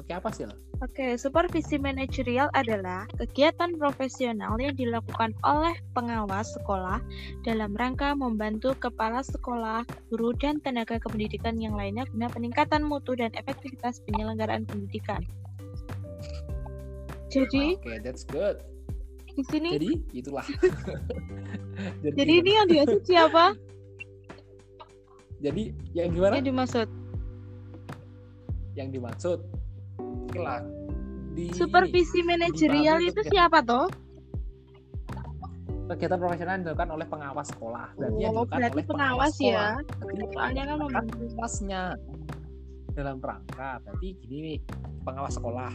Oke, 0.00 0.16
apa 0.16 0.32
sih? 0.32 0.48
Oke, 0.80 1.20
supervisi 1.20 1.76
manajerial 1.76 2.48
adalah 2.56 3.04
kegiatan 3.20 3.76
profesional 3.76 4.56
yang 4.56 4.72
dilakukan 4.72 5.36
oleh 5.44 5.76
pengawas 5.92 6.56
sekolah 6.56 7.04
dalam 7.44 7.76
rangka 7.76 8.16
membantu 8.16 8.72
kepala 8.80 9.20
sekolah, 9.20 9.84
guru, 10.08 10.32
dan 10.40 10.56
tenaga 10.64 10.96
kependidikan 10.96 11.60
yang 11.60 11.76
lainnya 11.76 12.08
guna 12.16 12.32
peningkatan 12.32 12.80
mutu 12.80 13.12
dan 13.12 13.28
efektivitas 13.36 14.00
penyelenggaraan 14.08 14.64
pendidikan. 14.64 15.20
Jadi, 17.28 17.76
Oke, 17.76 18.00
that's 18.00 18.24
good. 18.24 18.64
di 19.36 19.44
sini, 19.46 19.68
Jadi 19.76 19.92
itulah. 20.16 20.48
jadi, 22.02 22.16
jadi 22.16 22.32
ini 22.40 22.50
yang 22.56 22.66
dimaksud 22.72 23.02
siapa? 23.04 23.52
Jadi 25.40 25.62
yang 25.92 26.08
gimana? 26.10 26.32
Yang 26.36 26.46
dimaksud 26.48 26.88
Yang 28.72 28.88
dimaksud 28.94 29.38
kelak 30.30 30.62
di 31.30 31.50
supervisi 31.52 32.22
manajerial 32.22 33.00
itu 33.00 33.14
kegiatan- 33.16 33.30
siapa 33.30 33.58
toh? 33.60 33.88
kegiatan 35.90 36.18
profesional 36.18 36.54
yang 36.54 36.62
dilakukan 36.64 36.90
oleh 36.92 37.06
pengawas 37.08 37.46
sekolah. 37.50 37.86
Berarti 37.98 38.14
yang 38.16 38.30
Oh, 38.30 38.46
dilakukan 38.46 38.58
berarti 38.62 38.76
oleh 38.78 38.86
pengawas 38.86 39.34
ya. 39.34 39.34
sekolah. 39.34 39.74
Soalnya 40.30 40.62
kan 40.62 40.76
Pengawasnya 40.78 41.82
dalam 42.90 43.16
rangka 43.18 43.70
berarti 43.82 44.08
gini 44.20 44.38
nih 44.38 44.58
pengawas 45.02 45.34
sekolah. 45.34 45.72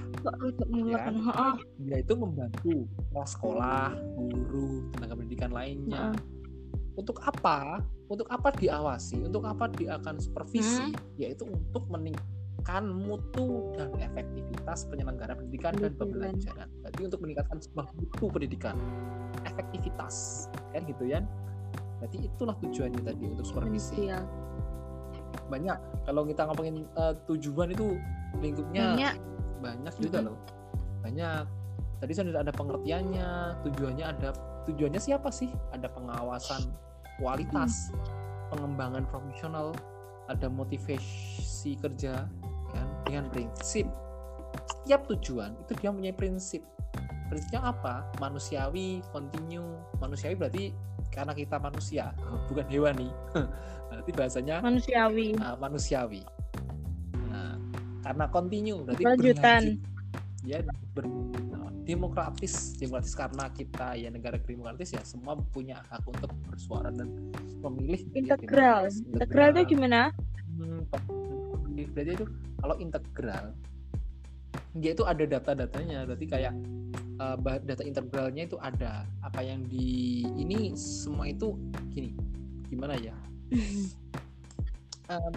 Ya. 0.85 0.99
Heeh. 1.11 1.53
dia 1.81 1.97
itu 1.99 2.13
membantu 2.15 2.75
kepala 2.87 3.27
sekolah 3.27 3.83
guru 4.15 4.67
tenaga 4.93 5.13
pendidikan 5.15 5.51
lainnya. 5.51 6.15
Untuk 6.95 7.19
apa? 7.21 7.79
Untuk 8.07 8.27
apa 8.29 8.49
diawasi? 8.51 9.19
Untuk 9.21 9.43
apa 9.43 9.67
dia 9.71 9.95
akan 9.97 10.17
supervisi? 10.17 10.91
Hmm. 10.91 10.97
yaitu 11.15 11.43
untuk 11.43 11.87
meningkatkan 11.87 12.85
mutu 12.87 13.71
dan 13.75 13.91
efektivitas 13.99 14.83
penyelenggaraan 14.87 15.37
pendidikan 15.37 15.73
dan 15.75 15.91
pembelajaran. 15.95 16.67
Berarti 16.81 17.01
untuk 17.03 17.19
meningkatkan 17.21 17.57
sebuah 17.59 17.87
mutu 17.93 18.25
pendidikan. 18.27 18.75
Efektivitas. 19.43 20.47
Kan 20.73 20.83
gitu 20.85 21.05
ya? 21.05 21.21
Berarti 21.99 22.27
itulah 22.27 22.55
tujuannya 22.59 23.01
tadi 23.01 23.23
untuk 23.27 23.45
supervisi. 23.45 23.95
Manajerial. 23.95 24.25
banyak. 25.45 25.77
Kalau 26.07 26.21
kita 26.25 26.41
ngomongin 26.47 26.75
eh, 26.89 27.13
tujuan 27.27 27.69
itu 27.69 27.99
lingkupnya 28.39 28.97
Banyak. 28.97 29.15
banyak 29.61 29.93
juga 29.99 30.17
Mhm. 30.19 30.25
loh. 30.25 30.37
Banyak. 31.03 31.43
Tadi 32.01 32.11
sudah 32.11 32.41
ada 32.41 32.49
pengertiannya 32.49 33.29
tujuannya 33.61 34.05
ada 34.05 34.29
tujuannya 34.65 35.01
siapa 35.01 35.29
sih 35.29 35.49
ada 35.71 35.89
pengawasan 35.89 36.69
kualitas 37.21 37.93
pengembangan 38.53 39.05
profesional 39.07 39.71
ada 40.29 40.49
motivasi 40.49 41.77
kerja 41.79 42.25
kan 42.73 42.87
dengan 43.05 43.29
prinsip 43.29 43.85
setiap 44.65 45.05
tujuan 45.09 45.53
itu 45.65 45.71
dia 45.77 45.89
punya 45.93 46.13
prinsip 46.13 46.61
prinsipnya 47.29 47.61
apa 47.73 48.05
manusiawi 48.21 49.01
kontinu 49.09 49.77
manusiawi 50.01 50.35
berarti 50.37 50.65
karena 51.13 51.33
kita 51.33 51.57
manusia 51.61 52.11
bukan 52.49 52.65
hewan 52.69 52.95
nih 52.97 53.13
berarti 53.95 54.11
bahasanya 54.11 54.55
manusiawi. 54.59 55.27
uh, 55.39 55.55
manusiawi. 55.55 56.21
Nah, 57.31 57.55
karena 58.03 58.25
kontinu 58.27 58.83
berarti 58.83 59.03
Berkelanjutan. 59.07 59.63
berlanjut. 59.79 60.43
Ya 60.45 60.57
ber, 60.93 61.05
demokratis, 61.85 62.73
demokratis 62.75 63.13
karena 63.13 63.45
kita 63.53 63.93
ya 63.93 64.09
negara 64.09 64.41
demokratis 64.41 64.91
ya 64.97 65.01
semua 65.05 65.37
punya 65.53 65.79
hak 65.87 66.01
untuk 66.09 66.33
bersuara 66.49 66.89
dan 66.89 67.31
memilih. 67.61 68.01
ya, 68.11 68.35
Integral. 68.35 68.89
demokratis. 68.89 69.05
Integral 69.05 69.47
itu 69.53 69.61
gimana? 69.77 70.01
Hmm, 70.57 70.81
berarti 71.93 72.11
itu 72.17 72.25
kalau 72.59 72.75
integral 72.81 73.45
dia 74.75 74.91
itu 74.91 75.07
ada 75.07 75.23
data-datanya 75.23 76.03
berarti 76.03 76.27
kayak 76.27 76.53
uh, 77.23 77.39
data 77.63 77.83
integralnya 77.83 78.43
itu 78.43 78.59
ada 78.59 79.07
apa 79.23 79.39
yang 79.39 79.63
di 79.71 80.23
ini 80.35 80.75
semua 80.75 81.31
itu 81.31 81.55
gini 81.95 82.11
gimana 82.67 82.99
ya 82.99 83.15
Em, 85.05 85.35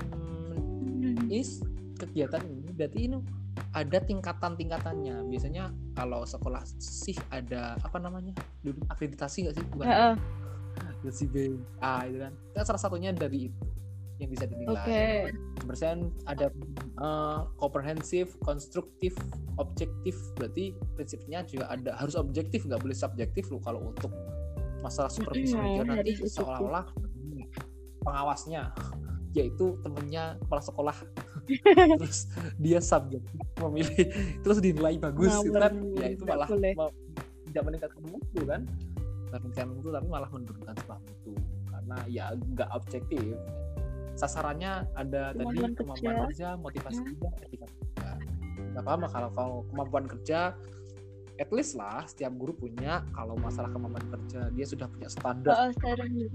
ini 1.29 1.45
kegiatan 2.01 2.41
ini 2.49 2.73
berarti 2.73 2.99
ini 3.05 3.21
ada 3.75 3.99
tingkatan-tingkatannya. 4.03 5.27
Biasanya 5.29 5.71
kalau 5.95 6.25
sekolah 6.25 6.63
sih 6.79 7.17
ada 7.31 7.79
apa 7.83 7.99
namanya? 7.99 8.35
Dulu 8.63 8.85
akreditasi 8.91 9.49
nggak 9.49 9.55
sih? 9.57 9.65
Bukan. 9.75 9.87
Heeh. 9.87 10.15
Akreditasi 10.79 11.25
B, 11.31 11.35
A 11.83 12.07
itu 12.07 12.19
kan. 12.23 12.33
Itu 12.35 12.59
salah 12.65 12.83
satunya 12.83 13.11
dari 13.15 13.51
itu 13.51 13.63
yang 14.19 14.31
bisa 14.35 14.45
dinilai. 14.51 14.75
Oke. 14.75 15.07
Persen 15.63 16.11
ada 16.27 16.51
eh, 16.99 17.39
komprehensif, 17.59 18.35
konstruktif, 18.43 19.15
objektif. 19.63 20.19
Berarti 20.35 20.75
prinsipnya 20.99 21.47
juga 21.47 21.71
ada 21.71 21.95
harus 21.99 22.19
objektif, 22.19 22.67
nggak 22.67 22.83
boleh 22.83 22.97
subjektif 22.99 23.47
loh 23.55 23.63
kalau 23.63 23.95
untuk 23.95 24.11
masalah 24.83 25.11
supervisi 25.11 25.59
Mm-mm, 25.59 25.83
mengajar 25.83 25.87
nanti 25.91 26.13
seolah-olah 26.23 26.87
pengawasnya 28.03 28.71
yaitu 29.37 29.77
temennya 29.85 30.39
kepala 30.47 30.63
sekolah 30.63 30.97
terus 32.01 32.19
dia 32.57 32.79
subjektif 32.79 33.39
memilih 33.59 34.07
terus 34.43 34.59
dinilai 34.59 34.97
bagus 34.97 35.29
Ngawur, 35.31 35.45
gitu 35.45 35.59
kan 35.59 35.73
ya 35.97 36.07
itu 36.11 36.25
malah 36.25 36.49
boleh. 36.49 36.73
ma- 36.75 36.95
tidak 37.47 37.63
meningkatkan 37.65 38.03
mutu 38.05 38.41
kan 38.45 38.61
Tidak 39.29 39.41
meningkatkan 39.41 39.69
mutu 39.71 39.89
tapi 39.91 40.07
malah 40.07 40.31
menurunkan 40.31 40.75
sebuah 40.77 40.99
mutu 41.01 41.33
karena 41.69 41.97
ya 42.07 42.25
nggak 42.33 42.69
objektif 42.71 43.35
sasarannya 44.15 44.73
ada 44.95 45.31
tadi 45.31 45.39
Kemampuan 45.39 45.73
kemampuan 45.75 46.03
kerja. 46.03 46.27
kerja 46.27 46.49
motivasi 46.59 46.99
Hmm. 46.99 47.09
kerja 47.09 47.29
etika 47.41 47.67
kerja 47.67 48.11
nggak 48.69 48.85
kalau 49.09 49.31
kalau 49.33 49.57
kemampuan 49.69 50.05
kerja 50.07 50.39
at 51.39 51.51
least 51.55 51.79
lah 51.79 52.03
setiap 52.03 52.35
guru 52.35 52.51
punya 52.53 53.07
kalau 53.15 53.39
masalah 53.39 53.71
kemampuan 53.71 54.03
kerja 54.11 54.51
dia 54.51 54.67
sudah 54.67 54.91
punya 54.91 55.07
standar 55.07 55.55
Oh, 55.55 55.71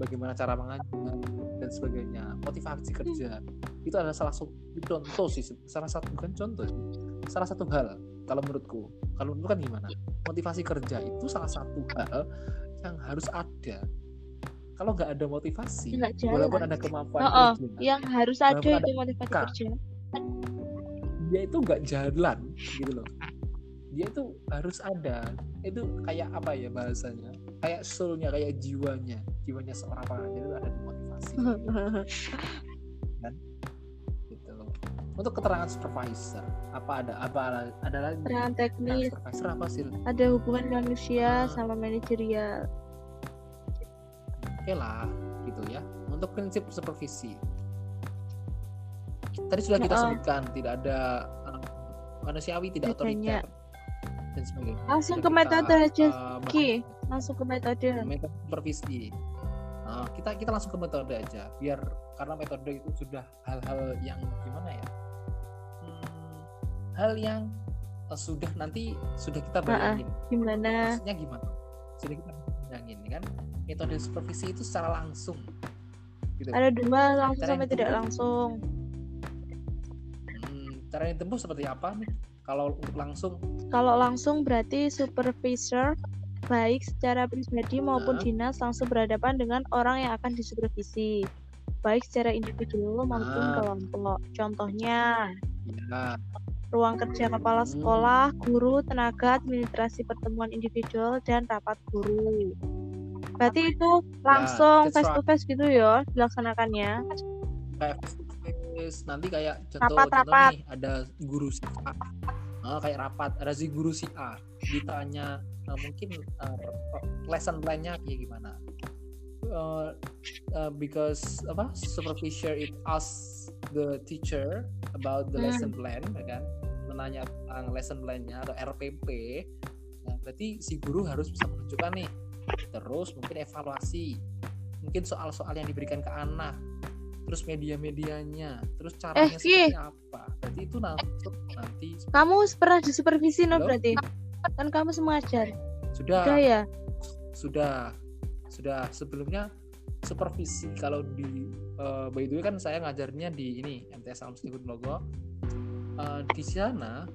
bagaimana 0.00 0.32
cara 0.32 0.56
mengajar 0.56 1.12
dan 1.60 1.70
sebagainya 1.70 2.24
motivasi 2.40 2.90
kerja. 2.90 3.38
Itu 3.84 3.94
adalah 4.00 4.16
salah 4.16 4.32
satu 4.32 4.48
contoh 4.80 5.28
sih 5.28 5.44
salah 5.64 5.86
satu 5.86 6.08
bukan 6.12 6.32
contoh 6.32 6.64
salah 7.28 7.44
satu 7.44 7.68
hal 7.68 8.00
kalau 8.24 8.40
menurutku. 8.40 8.88
Kalau 9.14 9.36
menurut 9.36 9.50
kan 9.52 9.60
gimana? 9.60 9.86
Motivasi 10.24 10.64
kerja 10.64 10.98
itu 10.98 11.24
salah 11.28 11.46
satu 11.46 11.84
hal 11.94 12.24
yang 12.82 12.96
harus 13.04 13.28
ada. 13.30 13.84
Kalau 14.74 14.90
nggak 14.90 15.06
ada 15.14 15.24
motivasi 15.28 15.94
Nggak 15.94 16.12
jalan. 16.18 16.32
walaupun 16.34 16.60
ada 16.64 16.76
kemampuan 16.80 17.20
Oh, 17.20 17.30
oh, 17.30 17.52
kerja 17.54 17.78
yang 17.78 18.02
harus 18.02 18.38
ada 18.42 18.58
itu 18.58 18.90
motivasi 18.90 19.30
kerja. 19.30 19.66
dia 21.24 21.40
itu 21.44 21.56
nggak 21.56 21.80
jalan 21.84 22.38
gitu 22.56 22.90
loh 22.92 23.06
dia 23.94 24.06
itu 24.10 24.34
harus 24.50 24.82
ada. 24.82 25.22
Itu 25.62 26.02
kayak 26.02 26.34
apa 26.34 26.52
ya 26.52 26.68
bahasanya? 26.68 27.30
Kayak 27.62 27.86
soulnya 27.86 28.28
kayak 28.34 28.58
jiwanya. 28.58 29.22
Jiwanya 29.46 29.72
seorang 29.72 30.04
pengajar 30.04 30.42
itu 30.42 30.54
ada 30.58 30.68
di 30.68 30.80
motivasi. 30.82 31.34
Gitu 34.28 34.52
untuk 35.14 35.32
keterangan 35.38 35.70
supervisor 35.70 36.42
apa 36.74 37.06
ada 37.06 37.14
apa 37.22 37.70
ada 37.86 37.98
lagi? 38.02 38.18
Peran 38.26 38.50
Keterangan 38.50 38.54
teknis, 38.58 39.06
supervisor 39.14 39.46
apa 39.54 39.66
sih? 39.70 39.82
Ada 40.10 40.24
hubungan 40.34 40.64
manusia 40.82 41.46
Ah. 41.46 41.50
sama 41.50 41.78
manajerial. 41.78 42.66
oke 44.64 44.72
lah 44.74 45.04
gitu 45.44 45.60
ya. 45.70 45.84
Untuk 46.10 46.32
prinsip 46.34 46.64
supervisi. 46.72 47.36
Tadi 49.36 49.60
sudah 49.60 49.76
kita 49.78 49.92
Heeh. 49.92 50.04
sebutkan 50.08 50.42
tidak 50.56 50.72
ada 50.82 50.98
eh, 51.46 51.62
manusiawi 52.24 52.72
tidak 52.72 52.96
otoriter 52.96 53.44
dan 54.34 54.44
sebagainya 54.44 54.82
Langsung 54.84 55.18
ke 55.18 55.30
metode 55.30 55.72
aja, 55.72 56.06
Ki. 56.44 56.82
bahas. 56.82 57.06
Langsung 57.06 57.34
ke 57.34 57.44
metode. 57.44 57.88
metode 58.02 58.34
supervisi 58.44 59.08
Nah, 59.84 60.08
kita 60.10 60.34
kita 60.34 60.50
langsung 60.50 60.72
ke 60.72 60.80
metode 60.80 61.12
aja 61.12 61.52
biar 61.56 61.76
karena 62.14 62.34
metode 62.34 62.70
itu 62.74 62.90
sudah 62.96 63.20
hal-hal 63.44 63.94
yang 64.00 64.16
gimana 64.42 64.70
ya 64.72 64.86
Hmm, 65.78 66.06
hal 66.94 67.12
yang 67.14 67.40
eh, 68.08 68.16
sudah 68.16 68.48
nanti 68.54 68.96
sudah 69.14 69.44
kita 69.44 69.60
bayangin 69.60 70.08
Gimana? 70.28 70.72
maksudnya 70.90 71.14
gimana 71.14 71.46
sudah 71.94 72.16
kita 72.16 72.32
bayangin 72.64 72.98
kan 73.06 73.22
metode 73.64 73.94
supervisi 73.96 74.50
itu 74.50 74.64
secara 74.64 74.88
langsung 74.98 75.36
gitu 76.34 76.48
Ada 76.48 76.72
dua 76.72 77.02
langsung 77.14 77.44
Cara 77.44 77.54
sama 77.54 77.66
tidak 77.68 77.90
langsung. 77.92 78.48
Hmm, 80.42 80.72
cara 80.88 81.02
yang 81.06 81.14
ditempuh 81.14 81.38
seperti 81.38 81.62
apa 81.64 81.88
nih 81.94 82.10
kalau 82.44 82.72
untuk 82.76 82.94
langsung 82.96 83.32
Kalau 83.72 83.98
langsung 83.98 84.46
berarti 84.46 84.86
supervisor 84.86 85.98
baik 86.46 86.84
secara 86.84 87.26
pribadi 87.26 87.80
maupun 87.80 88.14
Nah. 88.14 88.22
dinas 88.22 88.60
langsung 88.62 88.86
berhadapan 88.86 89.34
dengan 89.40 89.64
orang 89.74 90.04
yang 90.06 90.12
akan 90.20 90.36
disupervisi. 90.36 91.24
Baik 91.82 92.04
secara 92.06 92.30
individu 92.30 93.02
maupun 93.02 93.44
Nah. 93.50 93.60
kelompok. 93.60 94.18
Contohnya, 94.36 95.32
ya 95.66 96.16
ruang 96.74 96.98
kerja 96.98 97.30
kepala 97.30 97.62
Hmm. 97.62 97.72
sekolah, 97.78 98.24
guru, 98.42 98.82
tenaga, 98.82 99.38
administrasi 99.38 100.02
pertemuan 100.04 100.50
individual, 100.50 101.22
dan 101.22 101.46
rapat 101.46 101.78
guru. 101.94 102.50
Berarti 103.38 103.74
itu 103.74 103.90
langsung 104.26 104.90
that's 104.90 104.98
face 104.98 105.10
to 105.14 105.22
face 105.22 105.44
gitu 105.46 105.64
ya 105.66 106.02
dilaksanakannya. 106.14 107.02
kayak 107.78 107.96
face 108.02 108.14
to 108.18 108.23
face 108.74 109.06
nanti 109.06 109.30
kayak 109.30 109.62
contoh 109.70 109.96
Rapat, 109.96 110.10
contoh 110.10 110.34
rapat. 110.34 110.50
nih 110.50 110.60
ada 110.66 110.92
guru 111.22 111.48
si 111.48 111.62
A. 111.86 111.92
Ah, 112.64 112.78
kayak 112.80 112.98
rapat 112.98 113.30
ada 113.38 113.52
si 113.54 113.66
guru 113.70 113.94
si 113.94 114.06
A. 114.18 114.34
Ditanya 114.66 115.38
eh, 115.40 115.78
mungkin 115.78 116.10
eh, 116.18 116.58
lesson 117.24 117.62
plan-nya 117.62 117.94
kayak 118.02 118.18
gimana? 118.18 118.58
Eh, 119.44 119.88
eh, 120.56 120.70
because 120.74 121.22
apa 121.46 121.70
supervisor 121.76 122.52
it 122.52 122.74
asks 122.84 123.46
the 123.70 124.02
teacher 124.02 124.66
about 124.92 125.30
the 125.30 125.38
Hmm. 125.38 125.46
lesson 125.46 125.70
plan 125.70 126.02
ya 126.18 126.24
kan? 126.26 126.42
Menanya 126.90 127.22
tentang 127.24 127.70
lesson 127.70 127.98
plan-nya 128.02 128.42
atau 128.42 128.54
RPP 128.54 129.08
nah 130.04 130.20
berarti 130.20 130.60
si 130.60 130.76
guru 130.76 131.08
harus 131.08 131.32
bisa 131.32 131.48
menunjukkan 131.48 131.96
nih 131.96 132.10
terus 132.68 133.16
mungkin 133.16 133.40
evaluasi 133.40 134.20
mungkin 134.84 135.00
soal-soal 135.00 135.56
yang 135.56 135.64
diberikan 135.64 136.04
ke 136.04 136.12
anak 136.12 136.52
terus 137.24 137.42
media-medianya 137.44 138.60
terus 138.76 138.94
caranya 139.00 139.34
Eh, 139.34 139.40
seperti 139.40 139.74
apa 139.74 140.22
berarti 140.38 140.60
itu 140.62 140.76
nanti 140.78 141.06
nanti 141.56 141.88
Kamu 142.12 142.34
pernah 142.60 142.78
disupervisi 142.84 143.42
no 143.48 143.56
berarti? 143.58 143.96
Kan 144.54 144.68
kamu 144.68 144.92
semua 144.92 145.18
ajar. 145.18 145.48
sudah 145.96 146.22
Udah 146.28 146.38
ya? 146.38 146.60
sudah 147.32 147.90
sudah 148.52 148.86
sebelumnya 148.92 149.50
supervisi 150.04 150.68
kalau 150.76 151.02
di 151.02 151.48
eh, 151.80 152.06
by 152.12 152.24
the 152.28 152.36
way 152.38 152.44
kan 152.44 152.56
saya 152.60 152.78
ngajarnya 152.84 153.32
di 153.32 153.58
ini 153.58 153.88
MTS 153.90 154.22
Gunung 154.44 154.68
Logo 154.68 154.96
Eh, 155.94 156.20
di 156.34 156.42
sana 156.42 157.06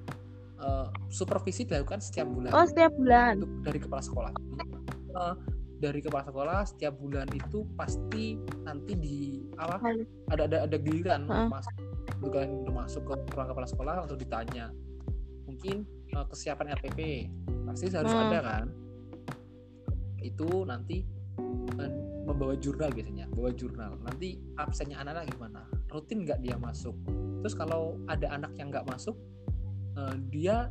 eh, 0.57 0.87
supervisi 1.11 1.67
dilakukan 1.67 1.99
setiap 1.99 2.31
bulan 2.31 2.51
Oh 2.55 2.63
setiap 2.63 2.95
bulan. 2.95 3.43
untuk 3.43 3.51
dari 3.67 3.79
kepala 3.83 3.99
sekolah. 3.99 4.31
Eh, 5.11 5.33
dari 5.79 6.03
kepala 6.03 6.27
sekolah 6.27 6.59
setiap 6.67 6.93
bulan 6.99 7.25
itu 7.31 7.63
pasti 7.79 8.35
nanti 8.67 8.93
di 8.99 9.17
apa 9.55 9.79
ada. 10.27 10.43
ada 10.45 10.57
ada 10.67 10.77
giliran 10.77 11.23
untuk 11.23 11.55
masuk. 11.55 11.75
Untuk 12.19 12.29
kalian 12.35 12.51
untuk 12.67 12.75
masuk 12.75 13.01
ke 13.07 13.13
ruang 13.31 13.47
kepala 13.47 13.67
sekolah 13.67 13.93
untuk 14.03 14.19
ditanya. 14.19 14.65
Mungkin 15.47 15.87
eh, 16.11 16.25
kesiapan 16.27 16.75
RPP 16.75 16.99
pasti 17.63 17.87
harus 17.95 18.11
Hmm. 18.11 18.23
ada 18.27 18.39
kan? 18.43 18.65
Itu 20.19 20.67
nanti 20.67 21.07
eh, 21.79 21.91
membawa 22.27 22.59
jurnal 22.59 22.91
biasanya 22.91 23.31
bawa 23.31 23.49
jurnal. 23.55 23.95
Nanti 24.03 24.35
absennya 24.59 24.99
anak-anak 24.99 25.31
gimana? 25.31 25.61
Rutin 25.87 26.27
nggak 26.27 26.43
dia 26.43 26.59
masuk? 26.59 26.93
Terus 27.39 27.55
kalau 27.55 27.95
ada 28.11 28.27
anak 28.35 28.51
yang 28.59 28.67
nggak 28.67 28.83
masuk 28.83 29.15
eh, 29.95 30.15
dia 30.27 30.67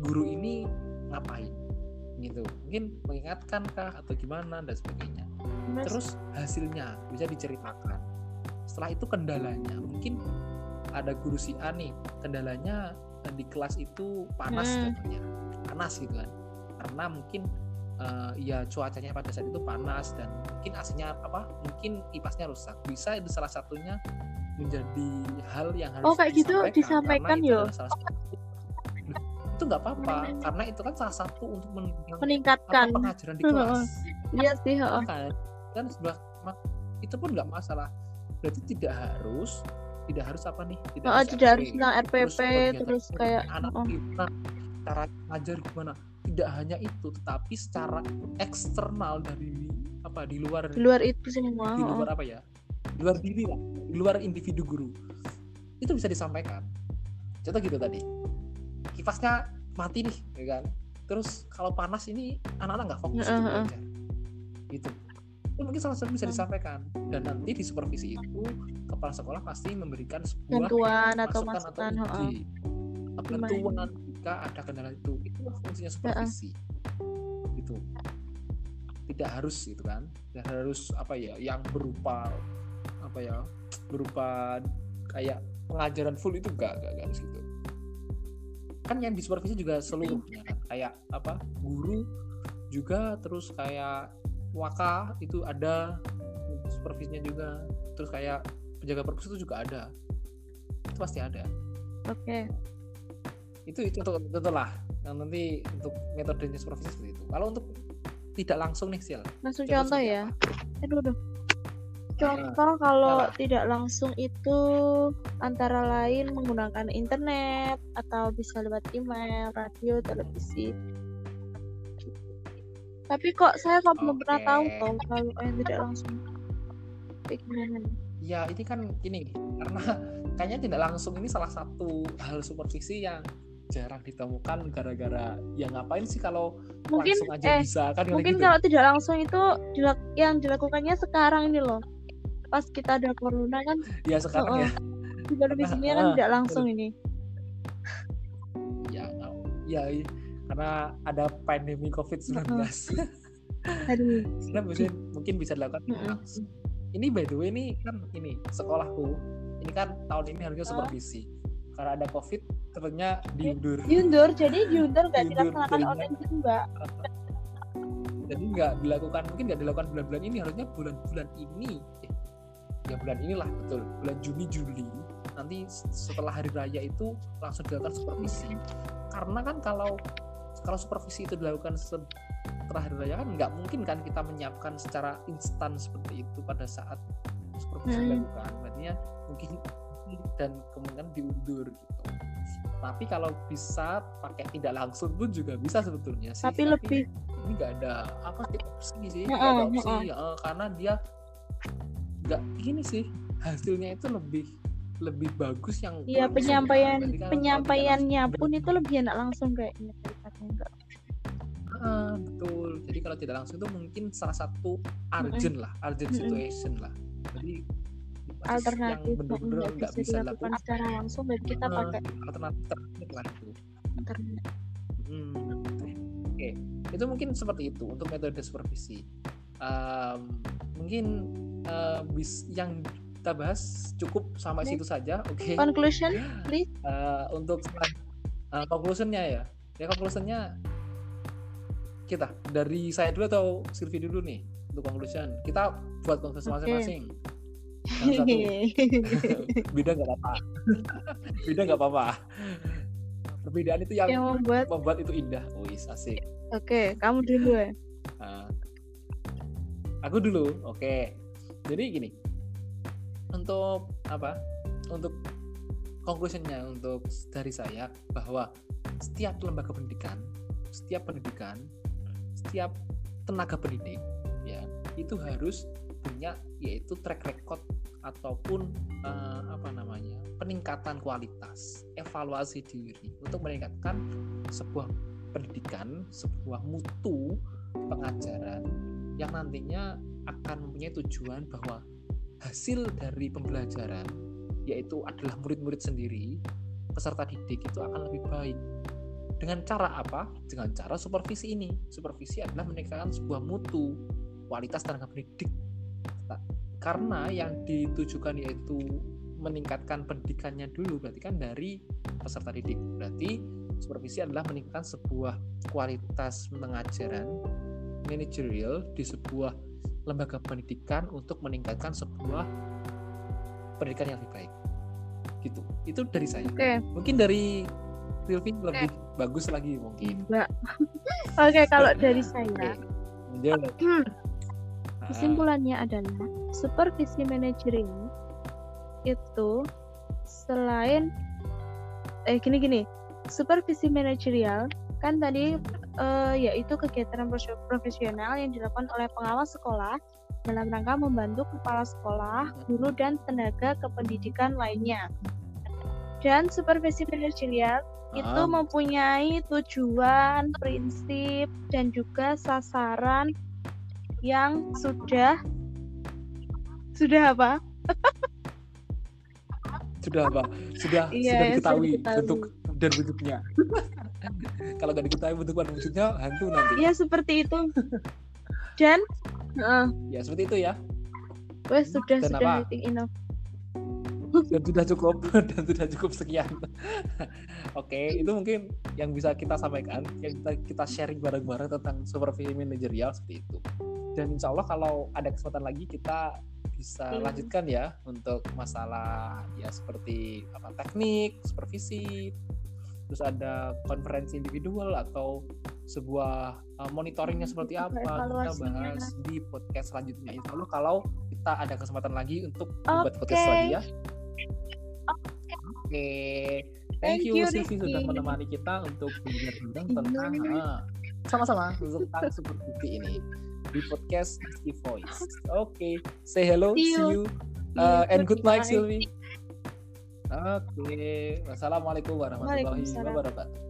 guru 0.00 0.24
ini 0.32 0.64
ngapain 1.12 1.52
gitu. 2.18 2.42
Mungkin 2.64 2.82
mengingatkan 3.04 3.62
kah 3.72 3.92
atau 3.92 4.12
gimana 4.12 4.60
dan 4.60 4.74
sebagainya. 4.74 5.24
Mas, 5.68 5.84
terus 5.86 6.06
hasilnya 6.32 6.96
bisa 7.10 7.24
diceritakan. 7.24 7.98
Setelah 8.66 8.90
itu 8.90 9.04
kendalanya 9.06 9.76
mungkin 9.78 10.18
ada 10.90 11.12
guru 11.12 11.36
si 11.36 11.52
A 11.60 11.70
nih 11.70 11.92
kendalanya 12.20 12.96
di 13.34 13.42
kelas 13.46 13.74
itu 13.76 14.24
panas 14.38 14.70
Hmm. 14.70 14.94
contohnya 14.94 15.20
panas 15.66 15.92
gitu 15.98 16.14
kan. 16.14 16.30
Karena 16.80 17.04
mungkin 17.08 17.42
eh, 17.96 18.32
ya 18.36 18.68
cuacanya 18.68 19.08
pada 19.10 19.32
saat 19.32 19.48
itu 19.48 19.56
panas 19.64 20.12
dan 20.12 20.28
mungkin 20.52 20.76
AC-nya 20.76 21.16
apa 21.16 21.48
mungkin 21.64 22.04
kipasnya 22.12 22.44
rusak. 22.44 22.76
Bisa 22.84 23.16
itu 23.16 23.32
salah 23.32 23.48
satunya 23.48 23.96
menjadi 24.56 25.08
hal 25.52 25.72
yang 25.72 25.92
harus 25.92 26.04
Oh, 26.04 26.12
kayak 26.12 26.32
gitu 26.32 26.60
disampaikan 26.72 27.40
yo. 27.40 27.64
salah 27.72 27.88
satu- 27.92 28.15
itu 29.56 29.64
nggak 29.64 29.80
apa-apa. 29.80 30.16
Karena 30.44 30.62
itu 30.68 30.80
kan 30.84 30.94
salah 30.94 31.16
satu 31.24 31.44
untuk 31.56 31.70
menunjang 31.72 32.12
apa, 32.12 32.22
meningkatkan. 32.22 32.86
pengajaran 32.92 33.34
di 33.40 33.44
kelas. 33.48 33.88
Iya 34.36 34.52
sih, 34.60 34.74
heeh. 34.76 35.02
kan 35.08 35.32
kan 35.72 35.84
sebelah 35.88 36.16
itu 37.00 37.14
pun 37.16 37.32
nggak 37.32 37.48
masalah. 37.48 37.88
Berarti 38.44 38.60
tidak 38.68 38.92
harus 38.92 39.64
tidak 40.06 40.24
harus 40.28 40.42
apa 40.46 40.62
nih? 40.68 40.78
Tidak 40.94 41.08
Heeh, 41.08 41.24
tidak 41.34 41.48
harus 41.56 41.68
tentang 41.72 41.92
RPP 42.06 42.38
terus 42.78 43.04
ini, 43.10 43.18
kayak 43.18 43.42
anak 43.50 43.72
heeh. 43.74 43.86
gimana 43.90 44.32
cara 44.86 45.04
ngajar 45.32 45.56
gimana? 45.72 45.92
Tidak 46.26 46.48
hanya 46.52 46.76
itu 46.78 47.06
tetapi 47.22 47.54
secara 47.58 48.00
eksternal 48.38 49.22
dari 49.22 49.54
apa 50.06 50.22
di 50.28 50.38
luar 50.38 50.70
di 50.70 50.78
luar 50.78 51.02
itu 51.02 51.26
semua. 51.32 51.74
di 51.74 51.82
luar 51.82 52.08
apa 52.14 52.22
ya? 52.22 52.38
Di 52.94 53.00
luar 53.02 53.16
diri 53.18 53.42
lah 53.46 53.60
di 53.90 53.94
luar 53.96 54.14
individu 54.22 54.62
guru. 54.62 54.88
Itu 55.82 55.92
bisa 55.92 56.06
disampaikan. 56.06 56.62
Contoh 57.46 57.62
gitu 57.62 57.78
tadi 57.78 58.02
kipasnya 59.06 59.46
mati 59.78 60.02
nih 60.02 60.16
ya 60.34 60.44
kan? 60.58 60.62
Terus 61.06 61.46
kalau 61.54 61.70
panas 61.70 62.10
ini 62.10 62.42
anak-anak 62.58 62.84
nggak 62.90 63.00
fokus 63.06 63.22
belajar 63.22 63.78
gitu. 64.66 64.90
Itu 65.54 65.60
mungkin 65.62 65.78
salah 65.78 65.94
satu 65.94 66.10
bisa 66.10 66.26
disampaikan. 66.26 66.82
Dan 67.14 67.22
nanti 67.22 67.54
di 67.54 67.62
supervisi 67.62 68.18
itu 68.18 68.42
kepala 68.90 69.14
sekolah 69.14 69.46
pasti 69.46 69.78
memberikan 69.78 70.26
sebuah 70.26 70.66
Bantuan 70.66 71.14
atau 71.22 71.40
masukan 71.46 71.94
atau 72.02 72.26
heeh. 72.26 72.42
ide 73.16 73.38
bantuan 73.38 73.88
jika 74.10 74.32
ada 74.42 74.60
kendala 74.66 74.90
itu 74.90 75.22
itu 75.22 75.38
fungsinya 75.62 75.90
supervisi. 75.94 76.50
Itu 77.54 77.78
tidak 79.06 79.38
harus 79.38 79.54
gitu 79.70 79.86
kan. 79.86 80.02
Tidak 80.34 80.50
harus 80.50 80.90
apa 80.98 81.14
ya 81.14 81.38
yang 81.38 81.62
berupa 81.70 82.26
apa 83.06 83.18
ya 83.22 83.38
berupa 83.86 84.58
kayak 85.14 85.38
pengajaran 85.70 86.18
full 86.18 86.34
itu 86.34 86.50
enggak 86.50 86.74
enggak, 86.82 86.90
enggak 86.90 87.06
harus 87.06 87.22
gitu 87.22 87.38
kan 88.86 89.02
yang 89.02 89.14
disupervisi 89.18 89.58
juga 89.58 89.82
seluruhnya 89.82 90.46
kan 90.46 90.56
kayak 90.70 90.92
apa 91.10 91.42
guru 91.60 92.06
juga 92.70 93.18
terus 93.20 93.50
kayak 93.54 94.14
waka 94.54 95.14
itu 95.18 95.42
ada 95.42 95.98
supervisinya 96.70 97.22
juga 97.22 97.48
terus 97.98 98.10
kayak 98.10 98.46
penjaga 98.80 99.02
perpus 99.02 99.26
itu 99.34 99.42
juga 99.42 99.66
ada 99.66 99.90
itu 100.86 100.98
pasti 100.98 101.18
ada 101.18 101.42
Oke. 102.06 102.46
itu 103.66 103.82
itu 103.82 103.98
untuk 103.98 104.22
tentulah 104.30 104.70
yang 105.02 105.18
nanti 105.18 105.62
untuk 105.74 105.94
metodenya 106.14 106.58
supervisi 106.58 106.94
seperti 106.94 107.10
itu 107.18 107.24
kalau 107.30 107.50
untuk 107.50 107.66
tidak 108.36 108.58
langsung 108.68 108.92
nih 108.92 109.00
sil 109.02 109.22
Langsung 109.40 109.64
Contoh 109.64 109.96
ya. 109.96 110.28
apa? 110.28 110.84
Aduh, 110.84 111.00
aduh. 111.00 111.16
Contoh 112.16 112.80
kalau 112.80 113.28
apa? 113.28 113.36
tidak 113.36 113.68
langsung 113.68 114.10
itu 114.16 114.58
antara 115.44 115.84
lain 115.84 116.32
menggunakan 116.32 116.88
internet 116.88 117.76
atau 117.92 118.32
bisa 118.32 118.64
lewat 118.64 118.88
email, 118.96 119.52
radio, 119.52 120.00
televisi. 120.00 120.72
Tapi 123.06 123.28
kok 123.36 123.54
saya 123.60 123.78
kok 123.84 124.00
belum 124.00 124.18
pernah 124.24 124.40
tahu 124.42 124.64
toh 124.80 124.94
kalau 125.06 125.30
yang 125.44 125.56
tidak 125.62 125.78
langsung. 125.78 126.14
Kayak 127.28 127.40
gimana? 127.44 127.76
nih? 127.84 127.94
ya 128.26 128.42
ini 128.50 128.62
kan 128.66 128.80
gini 129.04 129.30
karena 129.30 129.82
kayaknya 130.34 130.58
tidak 130.66 130.80
langsung 130.90 131.14
ini 131.20 131.30
salah 131.30 131.46
satu 131.46 132.02
hal 132.18 132.42
supervisi 132.42 133.06
yang 133.06 133.22
jarang 133.70 134.02
ditemukan 134.02 134.70
gara-gara 134.70 135.38
ya 135.58 135.66
ngapain 135.70 136.06
sih 136.06 136.18
kalau 136.22 136.54
Mungkin 136.90 137.18
langsung 137.18 137.34
aja 137.34 137.46
eh 137.46 137.60
bisa 137.66 137.90
kan 137.94 138.06
mungkin 138.10 138.38
gitu. 138.38 138.42
kalau 138.46 138.58
tidak 138.62 138.82
langsung 138.82 139.16
itu 139.18 139.42
dilak- 139.74 140.06
yang 140.14 140.38
dilakukannya 140.38 140.94
sekarang 140.94 141.50
ini 141.50 141.62
loh. 141.62 141.82
Pas 142.56 142.64
kita 142.72 142.96
ada 142.96 143.12
corona 143.12 143.60
kan 143.68 143.76
ya 144.08 144.16
sekarang 144.16 144.48
Oh, 144.48 144.56
ya. 144.64 144.70
Supervisinya 145.28 145.92
kan 145.92 146.04
ah, 146.08 146.12
tidak 146.16 146.28
langsung 146.32 146.64
ini. 146.72 146.88
ya 148.96 149.04
ya 149.92 150.06
karena 150.48 150.94
ada 151.04 151.26
pandemi 151.44 151.92
COVID-19 151.92 152.48
Aduh. 153.92 154.22
Karena 154.46 154.60
mungkin, 154.62 154.88
mungkin 155.12 155.34
bisa 155.36 155.52
dilakukan 155.58 155.84
Mm-mm. 155.84 156.06
langsung. 156.16 156.46
Ini 156.96 157.12
by 157.12 157.28
the 157.28 157.36
way 157.36 157.52
ini 157.52 157.76
kan 157.84 157.98
ini 158.16 158.40
sekolahku. 158.48 159.12
Ini 159.60 159.72
kan 159.76 159.92
tahun 160.08 160.24
ini 160.32 160.40
harusnya 160.48 160.64
supervisi 160.64 161.28
karena 161.76 161.98
ada 161.98 162.06
COVID 162.08 162.40
ternyata 162.72 163.20
diundur. 163.36 163.84
Diundur, 163.84 164.28
jadi 164.32 164.64
diundur 164.70 165.12
nggak 165.12 165.24
dilaksanakan 165.28 165.80
online 165.84 166.14
gitu 166.24 166.40
nggak? 166.40 166.64
jadi 168.26 168.42
nggak 168.42 168.72
dilakukan 168.82 169.22
mungkin 169.30 169.44
nggak 169.46 169.60
dilakukan 169.62 169.86
bulan-bulan 169.94 170.22
ini 170.26 170.36
harusnya 170.42 170.66
bulan-bulan 170.74 171.28
ini. 171.38 171.78
eh, 172.02 172.10
ya 172.86 172.96
bulan 172.98 173.18
inilah 173.22 173.48
betul. 173.64 173.82
Bulan 174.02 174.16
Juni 174.22 174.44
Juli. 174.50 174.86
Nanti 175.36 175.68
setelah 175.68 176.32
hari 176.32 176.48
raya 176.54 176.80
itu 176.86 177.12
langsung 177.42 177.66
dilakukan 177.68 177.94
supervisi. 177.94 178.50
Karena 179.12 179.40
kan 179.44 179.56
kalau 179.60 180.00
kalau 180.64 180.78
supervisi 180.80 181.28
itu 181.28 181.36
dilakukan 181.36 181.76
setelah 181.76 182.82
hari 182.82 182.96
raya 183.06 183.20
kan 183.20 183.28
nggak 183.36 183.50
mungkin 183.52 183.80
kan 183.84 183.98
kita 184.02 184.24
menyiapkan 184.24 184.80
secara 184.80 185.20
instan 185.28 185.76
seperti 185.76 186.24
itu 186.24 186.38
pada 186.42 186.64
saat 186.64 186.98
supervisi 187.60 188.00
Hmm. 188.00 188.06
dilakukan. 188.22 188.50
Berarti 188.64 188.82
mungkin 189.28 189.50
dan 190.38 190.52
kemungkinan 190.76 191.06
diundur 191.16 191.66
gitu. 191.72 192.04
Tapi 192.76 193.04
kalau 193.08 193.32
bisa 193.50 194.04
pakai 194.22 194.46
tidak 194.54 194.78
langsung 194.78 195.10
pun 195.16 195.32
juga 195.32 195.58
bisa 195.58 195.82
sebetulnya 195.82 196.36
sih. 196.36 196.46
Tapi 196.46 196.62
lebih 196.68 197.08
ini 197.46 197.52
nggak 197.56 197.70
ada 197.80 198.06
apa 198.22 198.42
sih 198.52 198.60
opsi 198.62 198.98
sih 199.10 199.24
nggak 199.26 199.38
ada 199.40 199.64
opsi 199.66 199.94
ya, 200.06 200.16
karena 200.44 200.66
dia 200.76 200.94
nggak 202.26 202.40
gini 202.56 202.82
sih 202.82 203.04
hasilnya 203.40 203.94
itu 203.94 204.06
lebih 204.06 204.46
lebih 204.96 205.28
bagus 205.36 205.76
yang 205.78 206.00
Iya 206.02 206.24
langsung 206.24 206.34
penyampaian 206.34 206.98
kan. 207.14 207.28
Penyampaiannya 207.28 208.22
tidak 208.24 208.34
pun 208.34 208.50
itu 208.50 208.70
lebih 208.72 208.94
enak 208.98 209.14
langsung 209.14 209.50
kayaknya 209.52 209.92
daripada 210.00 210.38
enggak. 210.40 210.70
langsung- 210.72 210.94
Ah, 211.76 212.14
betul 212.16 212.70
jadi 212.82 212.98
kalau 213.00 213.16
tidak 213.16 213.34
langsung 213.36 213.56
itu 213.56 213.68
mungkin 213.68 214.04
salah 214.10 214.32
satu 214.32 214.80
urgent 215.12 215.56
lah 215.56 215.68
urgent 215.82 216.08
situation 216.10 216.72
lah 216.78 216.90
jadi 217.36 217.60
alternatif 218.48 219.04
yang 219.04 219.18
benar-benar 219.20 219.70
nggak 219.76 219.92
bisa 219.94 220.16
dilakukan 220.18 220.52
secara 220.56 220.86
langsung 220.94 221.24
dan 221.26 221.40
kita 221.42 221.66
pakai 221.68 222.00
alternatif 222.22 222.62
terakhir 222.64 223.08
lah 223.12 223.24
itu. 223.26 223.48
Hmm, 225.06 225.34
Oke, 226.26 226.48
itu 226.88 227.04
mungkin 227.04 227.28
seperti 227.32 227.62
itu 227.70 227.84
untuk 227.86 228.06
metode 228.06 228.40
supervisi. 228.40 229.04
Em, 229.56 230.20
mungkin 230.76 231.04
eh, 231.64 232.00
bis 232.12 232.44
yang 232.52 232.84
kita 233.18 233.32
bahas 233.34 233.90
cukup 233.98 234.38
sampai 234.38 234.62
Oke. 234.62 234.70
situ 234.76 234.84
saja. 234.86 235.24
Oke. 235.26 235.56
Conclusion, 235.56 236.12
please. 236.46 236.70
Eh, 236.84 237.24
untuk 237.34 237.64
eh, 238.54 238.66
conclusionnya 238.70 239.22
ya, 239.24 239.42
ya 239.80 239.86
conclusionnya 239.90 240.54
kita 242.06 242.30
dari 242.54 242.94
saya 242.94 243.10
dulu 243.10 243.24
atau 243.26 243.46
Silvi 243.74 243.98
dulu 243.98 244.22
nih 244.22 244.46
untuk 244.70 244.86
conclusion. 244.86 245.32
Kita 245.42 245.74
buat 246.06 246.22
conclusion 246.22 246.54
Oke. 246.54 246.70
masing-masing. 246.70 247.02
Beda 249.76 249.94
nggak 249.94 250.08
apa-apa. 250.10 250.32
beda 251.46 251.60
nggak 251.70 251.78
apa-apa. 251.78 252.06
Perbedaan 253.46 253.86
itu 253.86 253.94
yang 253.94 254.10
yang 254.10 254.26
membuat 254.26 254.66
membuat 254.66 254.98
itu 254.98 255.14
indah. 255.14 255.46
Wis 255.70 255.86
asik. 255.86 256.18
oke 256.54 256.94
kamu 257.02 257.26
dulu 257.26 257.58
ya 257.58 257.70
aku 260.06 260.22
dulu, 260.22 260.54
oke. 260.62 261.10
Jadi 261.66 261.82
gini, 261.90 262.10
untuk 263.34 263.90
apa? 264.06 264.38
Untuk 264.86 265.10
conclusionnya 266.06 266.62
untuk 266.62 267.02
dari 267.34 267.50
saya 267.50 267.90
bahwa 268.14 268.54
setiap 269.02 269.42
lembaga 269.42 269.74
pendidikan, 269.74 270.22
setiap 270.70 271.10
pendidikan, 271.10 271.58
setiap 272.38 272.70
tenaga 273.26 273.58
pendidik, 273.58 273.98
ya 274.46 274.62
itu 274.94 275.18
harus 275.18 275.66
punya 276.06 276.38
yaitu 276.62 276.94
track 277.02 277.26
record 277.26 277.58
ataupun 278.06 278.70
eh, 279.02 279.42
apa 279.50 279.74
namanya 279.74 280.14
peningkatan 280.38 281.02
kualitas, 281.02 281.82
evaluasi 281.98 282.62
diri 282.62 283.10
untuk 283.26 283.42
meningkatkan 283.42 283.98
sebuah 284.54 284.86
pendidikan, 285.34 286.06
sebuah 286.14 286.62
mutu 286.62 287.34
pengajaran 287.74 288.62
yang 289.16 289.32
nantinya 289.32 289.96
akan 290.28 290.68
mempunyai 290.68 290.92
tujuan 291.02 291.48
bahwa 291.48 291.80
hasil 292.44 292.88
dari 292.96 293.32
pembelajaran 293.32 294.04
yaitu 294.68 295.00
adalah 295.06 295.38
murid-murid 295.40 295.80
sendiri 295.80 296.36
peserta 296.92 297.24
didik 297.28 297.64
itu 297.64 297.78
akan 297.80 298.08
lebih 298.08 298.22
baik 298.28 298.58
dengan 299.36 299.60
cara 299.68 299.92
apa? 300.00 300.32
Dengan 300.48 300.72
cara 300.72 300.96
supervisi 300.96 301.52
ini. 301.52 301.68
Supervisi 301.92 302.40
adalah 302.40 302.64
meningkatkan 302.64 303.12
sebuah 303.12 303.40
mutu 303.44 303.92
kualitas 304.48 304.80
tenaga 304.80 305.04
pendidik. 305.10 305.50
Nah, 306.30 306.40
Karena 306.80 307.28
yang 307.28 307.66
ditujukan 307.68 308.36
yaitu 308.40 308.80
meningkatkan 309.36 310.08
pendidikannya 310.08 310.72
dulu 310.72 311.02
berarti 311.02 311.20
kan 311.20 311.36
dari 311.36 311.82
peserta 312.16 312.48
didik. 312.48 312.80
Berarti 312.96 313.30
supervisi 313.76 314.24
adalah 314.24 314.46
meningkatkan 314.48 314.86
sebuah 314.86 315.34
kualitas 315.68 316.48
pengajaran 316.48 317.28
manajerial 318.06 318.86
di 318.94 319.04
sebuah 319.04 319.52
lembaga 320.06 320.38
pendidikan 320.42 321.10
untuk 321.10 321.42
meningkatkan 321.42 321.90
sebuah 321.90 322.46
pendidikan 323.82 324.16
yang 324.16 324.20
lebih 324.22 324.32
baik. 324.32 324.52
Gitu. 325.42 325.60
Itu 325.86 326.00
dari 326.08 326.26
saya. 326.26 326.46
oke 326.46 326.70
Mungkin 326.94 327.14
dari 327.18 327.66
Silvi 328.26 328.50
lebih 328.58 328.90
bagus 329.18 329.46
lagi 329.50 329.78
mungkin. 329.78 330.26
oke 331.46 331.62
kalau 331.70 331.94
dari 331.94 332.22
saya 332.22 332.78
Lanjut. 333.36 333.68
hmm, 333.78 334.02
Ah, 335.06 335.14
kesimpulannya 335.14 335.76
adalah 335.78 336.26
supervisi 336.50 337.22
manajerial 337.30 338.10
itu 339.06 339.62
selain 340.26 341.14
eh 342.26 342.42
gini 342.42 342.58
gini 342.58 342.80
supervisi 343.30 343.86
manajerial 343.86 344.66
kan 344.98 345.22
tadi 345.22 345.62
eh, 345.98 346.34
yaitu 346.50 346.76
kegiatan 346.76 347.28
profesional 347.68 348.36
yang 348.36 348.52
dilakukan 348.52 348.88
oleh 348.96 349.08
pengawas 349.16 349.52
sekolah 349.56 349.96
dalam 350.46 350.70
rangka 350.70 350.94
membantu 350.94 351.42
kepala 351.58 351.82
sekolah, 351.82 352.54
guru 352.70 352.94
dan 352.94 353.18
tenaga 353.26 353.74
kependidikan 353.82 354.54
lainnya. 354.54 355.10
Dan 356.22 356.48
supervisi 356.48 357.02
manajerial 357.10 357.82
itu 358.14 358.40
ah, 358.40 358.48
mempunyai 358.48 359.44
tujuan, 359.50 360.54
prinsip, 360.56 361.50
dan 361.74 361.92
juga 361.92 362.38
sasaran 362.38 363.34
yang 364.24 364.72
sudah 364.78 365.36
sudah 366.96 367.36
apa? 367.36 367.60
sudah 370.00 370.22
apa? 370.30 370.42
Sudah 370.78 371.04
Iya, 371.10 371.34
sudah 371.34 371.44
yang 371.44 371.54
diketahui 371.58 371.88
sudah 371.90 371.98
diketahui. 371.98 372.16
bentuk 372.22 372.40
dan 372.78 372.90
wujudnya. 372.94 373.36
Kalau 374.80 374.90
nggak 374.92 375.06
diketahui 375.08 375.36
bentuk 375.40 375.54
dan 375.56 375.68
wujudnya 375.72 376.06
hantu 376.18 376.44
nanti. 376.50 376.74
Ya 376.80 376.90
seperti 376.92 377.46
itu. 377.46 377.58
Dan 378.76 379.00
eh, 379.56 379.86
Ya 380.12 380.20
seperti 380.22 380.42
itu 380.46 380.56
ya. 380.62 380.74
wes 381.66 381.90
sudah 381.90 382.18
Dan 382.22 382.30
sudah 382.30 382.62
apa? 382.62 382.70
Enough. 382.70 383.12
Dan 384.46 384.62
sudah 384.62 384.84
cukup 384.84 385.16
dan 385.50 385.62
sudah 385.64 385.86
cukup 385.96 386.10
sekian. 386.12 386.50
Oke, 387.80 388.20
itu 388.20 388.30
mungkin 388.30 388.68
yang 388.94 389.10
bisa 389.10 389.32
kita 389.32 389.56
sampaikan, 389.56 390.04
yang 390.20 390.44
kita 390.44 390.50
kita 390.62 390.84
sharing 390.84 391.18
bareng-bareng 391.18 391.72
tentang 391.72 392.04
supervisi 392.04 392.52
manajerial 392.52 393.16
seperti 393.16 393.40
itu. 393.42 393.56
Dan 394.12 394.36
insya 394.36 394.52
Allah 394.52 394.64
kalau 394.64 395.08
ada 395.12 395.28
kesempatan 395.32 395.64
lagi 395.64 395.84
kita 395.88 396.40
bisa 396.76 397.08
Iya. 397.08 397.20
lanjutkan 397.24 397.64
ya 397.64 397.84
untuk 398.04 398.44
masalah 398.52 399.40
ya 399.56 399.72
seperti 399.72 400.44
apa 400.52 400.72
teknik, 400.84 401.40
supervisi, 401.48 402.36
terus 403.06 403.22
ada 403.22 403.74
konferensi 403.86 404.34
individual 404.38 404.98
atau 404.98 405.46
sebuah 405.86 406.58
uh, 406.82 406.90
monitoringnya 406.90 407.46
seperti 407.46 407.78
apa 407.78 408.02
kita 408.02 408.26
bahas 408.58 409.14
di 409.30 409.38
podcast 409.48 409.94
selanjutnya. 409.94 410.34
Insya 410.34 410.50
Allah 410.58 410.68
kalau 410.68 410.96
kita 411.30 411.52
ada 411.62 411.74
kesempatan 411.78 412.12
lagi 412.12 412.42
untuk 412.42 412.74
membuat 412.82 413.14
podcast 413.22 413.46
lagi 413.46 413.68
ya. 413.78 413.82
Oke. 415.86 416.08
Thank, 416.96 417.22
Thank 417.22 417.28
you, 417.28 417.32
you, 417.38 417.46
Silvi 417.46 417.76
sudah 417.76 418.02
menemani 418.02 418.46
kita 418.48 418.82
untuk 418.88 419.12
Iya. 419.28 419.52
tentang 419.84 420.32
ah, 420.56 420.80
sama-sama 421.28 421.76
tentang 421.76 422.32
supervisi 422.32 422.88
ini 422.98 423.14
di 423.70 423.80
podcast 423.86 424.40
Rizky 424.42 424.72
Voice. 424.82 425.22
Oke. 425.52 426.02
Say 426.24 426.48
hello 426.48 426.72
See 426.74 426.96
see 426.96 426.98
you. 426.98 427.06
you, 427.12 427.22
uh, 427.78 428.08
and 428.10 428.26
good 428.26 428.42
night 428.42 428.66
Goodbye. 428.66 429.06
Oke, 430.26 431.42
wassalamualaikum 431.46 432.18
warahmatullahi 432.18 432.82
wabarakatuh. 432.82 433.65